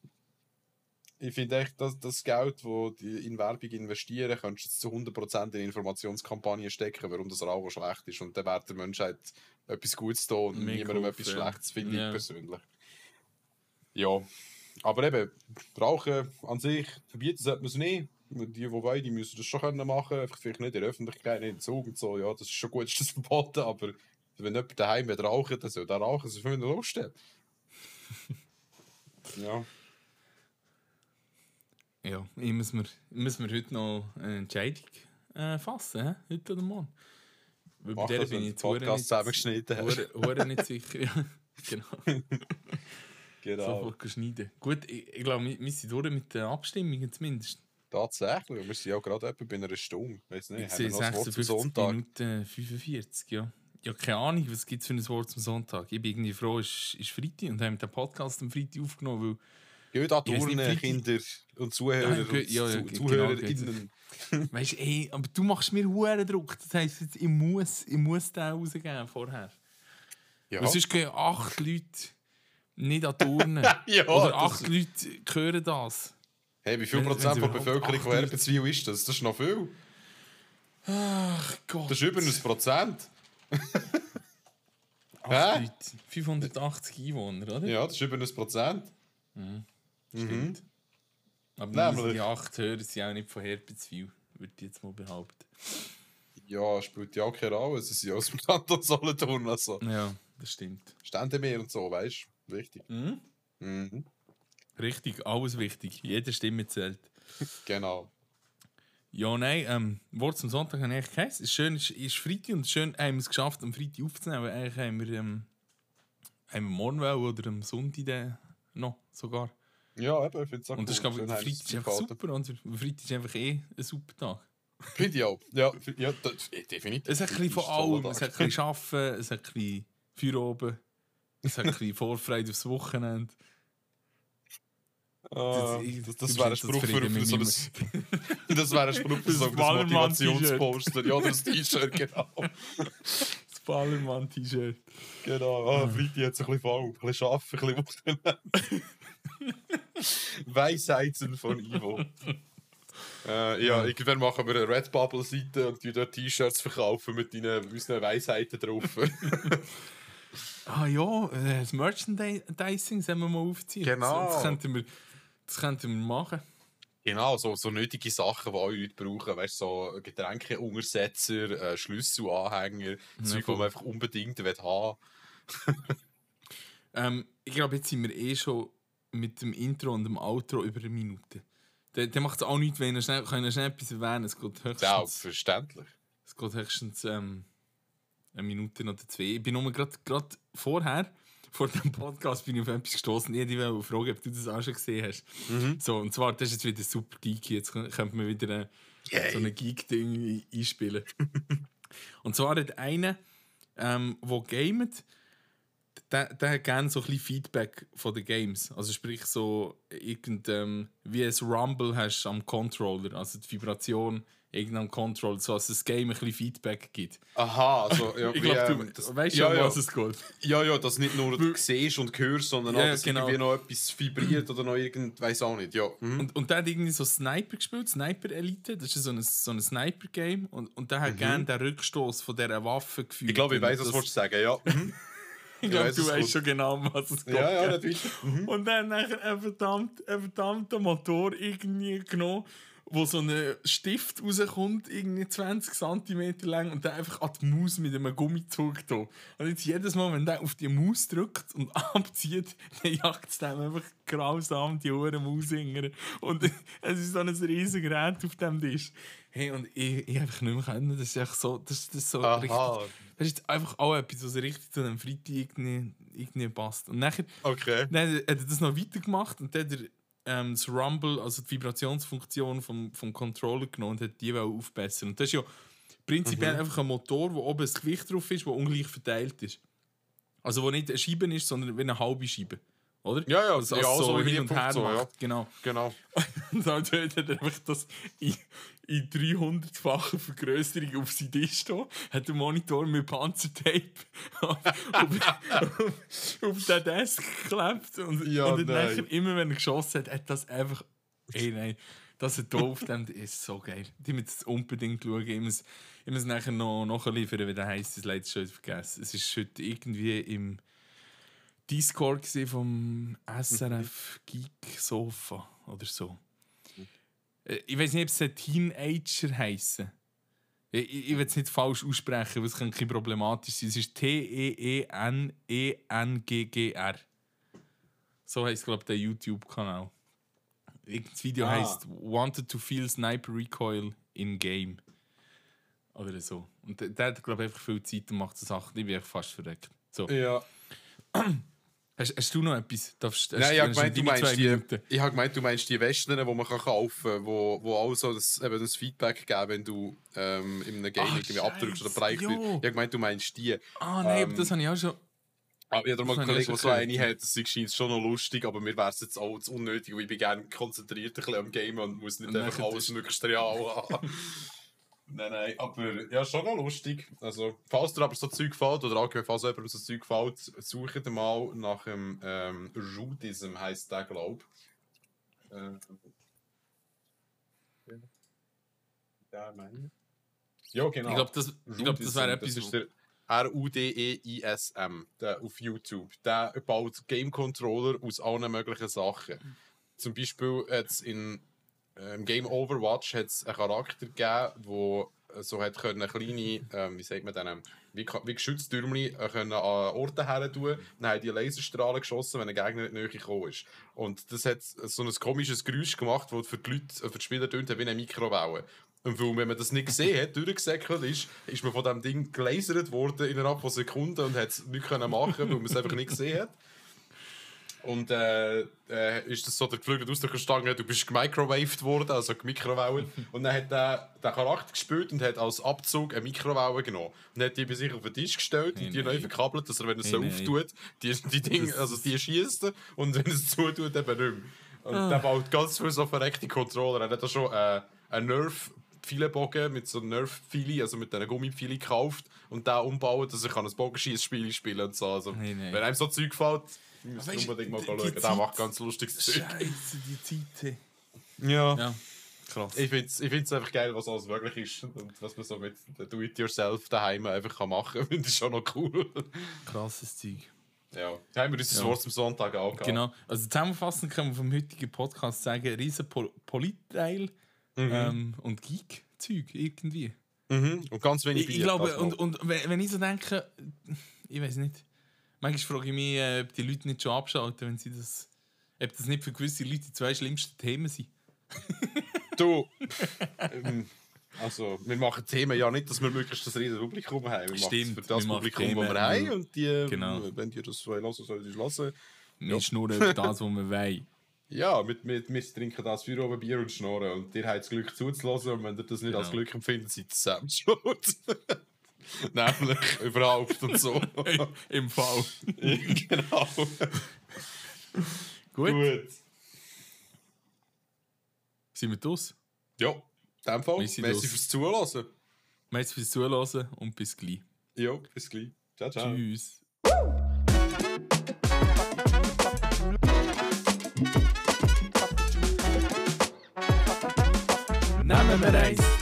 [1.22, 5.54] Ich finde echt, dass das Geld, das die in Werbung investieren, könntest du zu 100%
[5.54, 8.22] in Informationskampagnen stecken, warum das Rauchen schlecht ist.
[8.22, 9.18] Und dann wird der Menschheit
[9.68, 11.30] etwas Gutes tun und Mehr niemandem etwas.
[11.30, 12.08] Schlechtes, finde Ja.
[12.08, 12.62] ich persönlich.
[13.94, 14.22] Ja,
[14.84, 15.32] aber eben,
[15.80, 18.10] Rauchen an sich, verbieten sollte man es nicht.
[18.32, 21.42] Die, die wollen, die müssen das schon können machen Einfach vielleicht nicht in der Öffentlichkeit,
[21.42, 22.18] nicht in Zug und so.
[22.20, 23.94] Ja, das ist schon gut, ist das verboten, aber
[24.38, 27.14] wenn jemand daheim will rauchen, dann soll der rauchen, so viel er hat.
[29.38, 29.66] ja.
[32.04, 34.84] Ja, ich muss mir, müssen wir heute noch eine Entscheidung
[35.36, 36.16] äh, fassen, hä?
[36.34, 36.88] heute oder morgen.
[37.80, 41.00] Weil bei der das, bin ich jetzt Podcast nicht- zusammengeschnitten hure- hure nicht sicher.
[41.02, 41.26] Ja,
[41.70, 41.86] genau.
[43.58, 43.66] Genau.
[43.84, 44.52] Sofort schneiden.
[44.60, 47.62] Gut, ich, ich glaube, wir, wir sind durch mit den Abstimmungen zumindest.
[47.90, 50.22] Tatsächlich, wir sind ja gerade etwa bei einer Stunde.
[50.30, 51.88] Weiß nicht, Ich sehe wir noch ein Wort zum 56 Sonntag?
[51.92, 53.52] Minuten 45, ja.
[53.82, 55.92] Ja, keine Ahnung, was gibt es für ein Wort zum Sonntag.
[55.92, 59.40] Ich bin irgendwie froh, es ist Freitag und haben den Podcast am Freitag aufgenommen,
[59.92, 61.18] Geht an weiss Freitag- Kinder
[61.56, 63.90] und Zuhörer Ja, und ja, ja, Zu- ge- ZuhörerInnen.
[64.30, 66.60] weil, weißt du, ey, aber du machst mir hohen Druck.
[66.60, 69.50] Das heisst, jetzt, ich muss, ich muss den rausgeben vorher.
[70.52, 71.86] Ja, Weil sonst gehen acht Leute
[72.80, 73.64] nicht an Turnen.
[73.88, 74.90] ja Oder das- acht Leute
[75.34, 76.14] hören das.
[76.62, 79.06] Hey, wie viel Wenn- Prozent sie der Bevölkerung von Erbenzwil ist das?
[79.06, 79.70] Das ist noch viel.
[80.86, 81.92] Ach Gott.
[81.92, 83.10] Das ist über ein Prozent.
[85.24, 85.60] Hä?
[85.60, 85.74] Leute.
[86.08, 87.68] 580 Einwohner, oder?
[87.68, 88.84] Ja, das ist über ein Prozent.
[90.14, 90.64] Stimmt.
[91.58, 92.14] Aber Nämlich.
[92.14, 95.46] die acht Hörer sind auch nicht von Herpenzwil, würde ich jetzt mal behaupten.
[96.48, 97.82] Ja, spielt ja auch keine Rolle.
[97.82, 99.48] Sie sind ja aus dem Kanton Solothurn.
[99.48, 100.96] Also Ja, das stimmt.
[101.04, 102.39] Ständemeer und so, weißt du?
[102.52, 102.84] Richtig.
[102.90, 103.20] Mhm.
[103.60, 104.06] Mhm.
[104.80, 106.02] Richtig, alles wichtig.
[106.04, 107.00] Jede Stimme zählt.
[107.66, 108.12] Genau.
[109.12, 111.44] Ja, nein, ähm, Wort zum Sonntag habe ich eigentlich geheißen.
[111.44, 114.06] Es ist schön, es ist Freitag und ist schön, haben wir es geschafft, am Freitag
[114.06, 114.46] aufzunehmen.
[114.46, 115.44] Eigentlich haben wir, ähm,
[116.48, 118.38] haben wir morgen wollen oder am Sonntag dann
[118.74, 119.50] noch sogar.
[119.96, 121.12] Ja, eben, ich finde es auch Und das ist, cool.
[121.14, 122.34] glaube ich, Schön, Freitag ist einfach super.
[122.34, 124.48] Und Freitag ist einfach eh ein super Tag.
[124.96, 125.40] Finde ich auch.
[125.52, 127.12] Ja, ja das, definitiv.
[127.12, 128.06] Es hat ein bisschen von Ist allem.
[128.06, 130.80] Es hat ein bisschen Arbeiten, es hat ein bisschen Feuer oben,
[131.42, 133.34] es hat ein bisschen Vorfreude aufs Wochenende.
[135.32, 135.80] Ah,
[136.18, 137.44] das, wäre ein Spruch für, so ein,
[138.48, 139.56] das wäre ein Spruch für so ein.
[139.56, 141.06] Motivationsposter.
[141.06, 142.28] Ja, das T-Shirt, genau.
[142.78, 144.78] Das Ballermann-T-Shirt.
[145.24, 148.40] Genau, ah, Freitag jetzt ein bisschen faul, ein bisschen arbeiten, ein bisschen Wochenende.
[150.48, 152.04] Weisheiten von Ivo.
[153.28, 158.02] Äh, ja, irgendwann machen wir eine Redbubble-Seite und die dort T-Shirts verkaufen mit deinen, unseren
[158.02, 158.84] Weisheiten drauf.
[160.70, 163.86] Ah ja, äh, das Merchandising sollen wir mal aufziehen.
[163.86, 164.26] Genau.
[164.26, 164.86] Das, das, könnten, wir,
[165.48, 166.42] das könnten wir machen.
[167.04, 169.36] genau, so, so nötige Sachen, die alle Leute brauchen.
[169.36, 174.98] Weißt du, so Getränkeuntersetzer, äh, Schlüsselanhänger, Zeug, die man einfach unbedingt will haben
[176.94, 178.70] Ähm, ich glaube, jetzt sind wir eh schon
[179.12, 181.44] mit dem Intro und dem Outro über eine Minute.
[181.94, 184.26] Dann dann macht es auch nichts, wenn wir schnell, können wir schnell etwas erwähnen.
[184.26, 185.88] Es geht höchstens, Selbstverständlich.
[186.26, 187.46] es geht höchstens ähm,
[188.40, 189.24] eine Minute oder zwei.
[189.24, 189.92] Ich bin nur gerade
[190.54, 191.12] vorher,
[191.52, 193.34] vor dem Podcast, bin ich auf etwas gestoßen.
[193.34, 195.24] Ich wollte fragen, ob du das auch schon gesehen hast.
[195.50, 195.80] Mhm.
[195.80, 197.56] So, und zwar, das ist jetzt wieder super geeky.
[197.56, 198.70] Jetzt könnte man wieder
[199.12, 201.04] äh, so ein Geek-Ding einspielen.
[202.24, 203.18] und zwar hat einer,
[203.78, 205.04] ähm, der gamet,
[206.12, 208.72] der, der hat gerne so ein bisschen Feedback von den Games.
[208.72, 214.90] Also sprich so irgend, ähm, wie ein Rumble hast am Controller, also die Vibration irgendeinem
[214.90, 217.20] Controller, so dass das Game ein bisschen Feedback gibt.
[217.36, 219.64] Aha, also ja, Ich glaube, ähm, du das- weißt ja, schon, ja.
[219.66, 220.18] was es geht.
[220.42, 223.22] Ja, ja, dass nicht nur du siehst und hörst, sondern Ja, auch, dass genau.
[223.28, 225.74] irgendwie noch etwas vibriert oder noch irgend, weiß auch nicht.
[225.76, 225.88] Ja.
[226.00, 226.20] Mhm.
[226.22, 229.52] Und, und der hat irgendwie so Sniper gespielt, Sniper Elite, das ist so ein, so
[229.52, 233.28] ein Sniper-Game und, und der hat gerne den Rückstoß von dieser Waffe gefühlt.
[233.28, 233.30] Mhm.
[233.30, 234.58] Ich glaube, ich weiß, was das- du sagen, ja.
[234.66, 234.94] Mhm.
[235.62, 236.30] Ich glaube, du weißt kommt.
[236.30, 237.36] schon genau, was es geht.
[237.36, 238.00] ja, ja, natürlich.
[238.24, 238.48] Mhm.
[238.48, 242.46] Und dann nachher ein, verdammt, ein verdammter Motor irgendwie genommen,
[242.92, 247.78] wo so ein Stift rauskommt, irgendwie 20 cm lang und der einfach an die Maus
[247.78, 249.08] mit einem Gummizug da.
[249.38, 253.38] Und jetzt jedes Mal, wenn der auf die Maus drückt und abzieht, dann jagt es
[253.38, 255.92] dem einfach grausam die Ohren Maus hingern.
[256.22, 256.44] Und
[256.82, 258.92] es ist so ein riesiges Gerät auf dem Tisch.
[259.30, 260.90] Hey, und ich, ich einfach nicht mehr können.
[260.90, 262.52] Das ist echt so, das, das ist so richtig.
[262.52, 262.82] Aha,
[263.18, 266.90] Das ist einfach auch etwas, was richtig zu einem Freitag irgendwie, irgendwie passt.
[266.90, 267.86] Und nachher okay.
[267.92, 269.88] dann hat er das noch weitergemacht und dann hat er
[270.30, 275.10] ähm, das Rumble, also die Vibrationsfunktion vom, vom Controller genommen und hat die aufbessern.
[275.10, 275.44] Und das ist ja
[276.06, 276.60] prinzipiell Mhm.
[276.60, 279.60] einfach ein Motor, wo oben das Gewicht drauf ist, wo ungleich verteilt ist.
[280.44, 282.60] Also wo nicht eine Scheibe ist, sondern wie eine halbe Scheibe.
[283.04, 283.28] Oder?
[283.30, 285.08] Ja, ja, also, ja, also so hin und her so, ja.
[285.20, 285.48] Genau.
[285.64, 285.94] Genau.
[286.52, 287.88] Und dann hat er einfach das
[288.20, 288.36] in,
[288.88, 293.92] in 300-facher Vergrößerung auf seinen Tisch stehen, hat den Monitor mit Panzertape
[294.42, 294.58] auf,
[294.92, 300.30] auf, auf den Desk geklebt und, Ja, und dann immer wenn er geschossen hat, hat
[300.30, 300.84] das einfach.
[301.32, 301.78] Ey, nein,
[302.18, 303.86] das auf dem das ist so geil.
[304.00, 305.26] Die müssen es unbedingt schauen.
[305.26, 305.64] Ich muss,
[306.06, 309.04] ich muss nachher noch nachliefern, wie der heisst, das leider schon vergessen.
[309.04, 310.58] Es ist heute irgendwie im
[311.70, 316.18] Discord vom SRF Geek Sofa oder so.
[317.46, 319.92] Äh, Ich weiß nicht, ob es ein Teenager heißen.
[320.72, 323.70] Ich, ich, will es nicht falsch aussprechen, weil es kann kein problematisch sein.
[323.70, 323.96] Es ist
[325.80, 326.96] T-E-E-N-E-N-G-G-R.
[328.26, 329.90] So heisst, glaube ich, der YouTube-Kanal.
[330.86, 331.52] Das Video Ah.
[331.52, 334.78] heisst Wanted to feel Sniper Recoil in Game.
[335.94, 336.48] Oder so.
[336.64, 338.78] Und der, der hat, glaube ich, einfach viel Zeit und macht so Sachen.
[338.78, 339.70] Ich bin fast verreckt.
[339.92, 340.08] So.
[340.10, 340.44] Ja.
[342.00, 342.96] Hast, hast du noch etwas?
[342.98, 345.80] Darfst, hast, Nein, ich habe gemeint, du meinst die, ich hab gemeint, du meinst die
[345.82, 349.50] Westen, die man kann kaufen kann, wo, wo auch so das, eben das Feedback geben,
[349.50, 352.22] wenn du ähm, in einem Game Ach, irgendwie abdrückst oder wirst.
[352.22, 353.58] Ich habe gemeint, du meinst die.
[353.82, 354.94] Ah, nein, Ähm, das habe ich auch schon.
[355.72, 358.00] Aber ich habe mal einen habe Kollegen, der so eine hat, das scheint schon noch
[358.00, 361.36] lustig, aber mir wäre es jetzt auch unnötig, weil ich bin gerne konzentriert ein bisschen
[361.36, 364.10] am Game und muss nicht Und einfach alles möglichst real haben.
[365.12, 367.12] Nein, nein, aber ja, schon noch lustig.
[367.20, 371.06] Also, falls dir aber so Zeug gefällt, oder allgemein, falls jemandem so Zeug gefällt, sucht
[371.10, 374.44] mal nach dem ähm, Judism, heisst der, glaube
[375.48, 375.52] ich.
[375.52, 375.80] Äh,
[379.32, 380.74] der meine ich.
[380.74, 381.10] Ja, genau.
[381.10, 382.66] Ich glaube, das, ich glaub, das wäre Rudism, etwas.
[382.66, 382.88] ist der
[383.28, 386.12] R-U-D-E-I-S-M, der auf YouTube.
[386.24, 389.58] Der baut Game Controller aus allen möglichen Sachen.
[389.98, 391.42] Zum Beispiel jetzt in
[392.00, 396.98] ähm, Game Overwatch hat es einen Charakter gegeben, wo äh, so hat können kleine, ähm,
[396.98, 397.62] wie sagt man denn,
[397.94, 400.78] wie, ka- wie Geschütztürmchen äh, an Orte her tun.
[401.00, 403.66] Dann haben die Laserstrahlen geschossen, wenn ein Gegner in die Nähe gekommen ist.
[403.96, 407.24] Und das hat so ein komisches Geräusch gemacht, das für die Leute, äh, für die
[407.26, 408.64] Spieler tönt wie eine Mikrowelle.
[409.04, 412.32] Und weil, wenn man das nicht gesehen hat, durchgesäckelt ist, ist man von diesem Ding
[412.34, 415.94] gelasert worden innerhalb von Sekunden und hat es nicht können machen, weil man es einfach
[415.96, 416.50] nicht gesehen hat.
[417.84, 422.36] Und äh, äh, ist das so der geflügelte Ausdruck gestanden, du bist gemicrowaved worden, also
[422.36, 423.12] gemikrowellen.
[423.32, 427.14] Und dann hat der, der Charakter gespielt und hat als Abzug eine Mikrowelle genommen.
[427.36, 429.16] Und hat die bei sich auf den Tisch gestellt Hey, und die nein.
[429.16, 430.68] neu verkabelt, dass er, wenn er es Hey, so auftut,
[431.02, 434.34] die, die Dinge, also die schießt und wenn er es zutut, eben nicht mehr.
[434.84, 435.10] Und Ah.
[435.10, 437.02] der baut ganz viel so verreckte Controller.
[437.06, 438.72] Er hat da schon äh, einen Nerf
[439.02, 443.44] Pfeilenbogen mit so einem nerf -Pfeili, also mit einer Gummipfeili gekauft und den umbauen, dass
[443.44, 445.08] er kann ein Bogenschießspiel spielen und so.
[445.08, 446.64] Also, Hey, wenn einem so Zeug gefällt,
[447.04, 448.14] ihr Weisst, unbedingt mal schauen.
[448.16, 449.36] Der macht ganz lustiges Zeug.
[449.36, 450.78] Scheiße, die Zeit.
[451.38, 451.76] Ja.
[451.78, 451.96] Ja,
[452.50, 452.78] krass.
[452.78, 455.58] Ich finde es ich find's einfach geil, was alles möglich ist und was man so
[455.58, 458.08] mit der Do-it-yourself daheim einfach kann machen kann.
[458.10, 459.10] Finde ich schon noch cool.
[459.66, 460.38] Krasses Zeug.
[460.94, 461.18] ja.
[461.34, 461.86] Da haben wir uns das Ja.
[461.86, 462.84] Wort zum Sonntag angehabt.
[462.84, 463.14] Genau.
[463.28, 467.30] Also zusammenfassend können wir vom heutigen Podcast sagen, riesen Pol Politteil
[467.78, 467.92] Mhm.
[467.94, 470.12] ähm, und Geek-Zeug irgendwie.
[470.50, 470.84] Mhm.
[470.90, 473.50] Und ganz wenig Ich, ich Bier, glaube, und, und wenn, wenn ich so denke,
[474.28, 474.84] ich weiß nicht.
[475.42, 478.30] Manchmal frage ich mich, äh, ob die Leute nicht schon abschalten, wenn sie das.
[478.82, 481.08] Ob das nicht für gewisse Leute die zwei schlimmsten Themen sind.
[482.38, 482.66] Du,
[483.40, 483.86] ähm,
[484.42, 487.50] also, wir machen Themen ja nicht, dass wir möglichst das riesen Publikum haben.
[487.50, 489.30] Wir Stimmt, für das Publikum, Themen, das wir haben.
[489.32, 490.36] Und die, ähm, Genau.
[490.36, 491.94] wenn ihr das hören wollt, sollt ihr es hören.
[492.40, 492.62] Wir Ja.
[492.62, 494.08] schnurren über das, was wir wollen.
[494.52, 497.12] Ja, mit, mit, wir trinken das für oben Bier und schnorren.
[497.24, 498.54] Und ihr habt das Glück zuzulassen.
[498.54, 499.44] Und wenn ihr das nicht als Genau.
[499.44, 501.18] Glück empfindet, seid ihr selbst schuld.
[502.34, 504.02] Nämlich überhaupt und so.
[504.70, 505.24] Im Fall.
[505.58, 506.48] genau.
[508.54, 508.72] Gut.
[508.72, 509.10] Gut.
[511.74, 512.36] Sind wir draus?
[512.80, 513.02] Ja, in
[513.46, 513.78] dem Fall.
[513.78, 514.26] Merci los.
[514.26, 515.06] fürs Zuhören.
[515.70, 517.42] Merci fürs Zuhören und bis gleich.
[517.76, 518.52] Ja, bis gleich.
[518.76, 519.16] Ciao, ciao.
[519.16, 519.62] Tschüss.
[528.04, 528.99] Nehmen wir eins.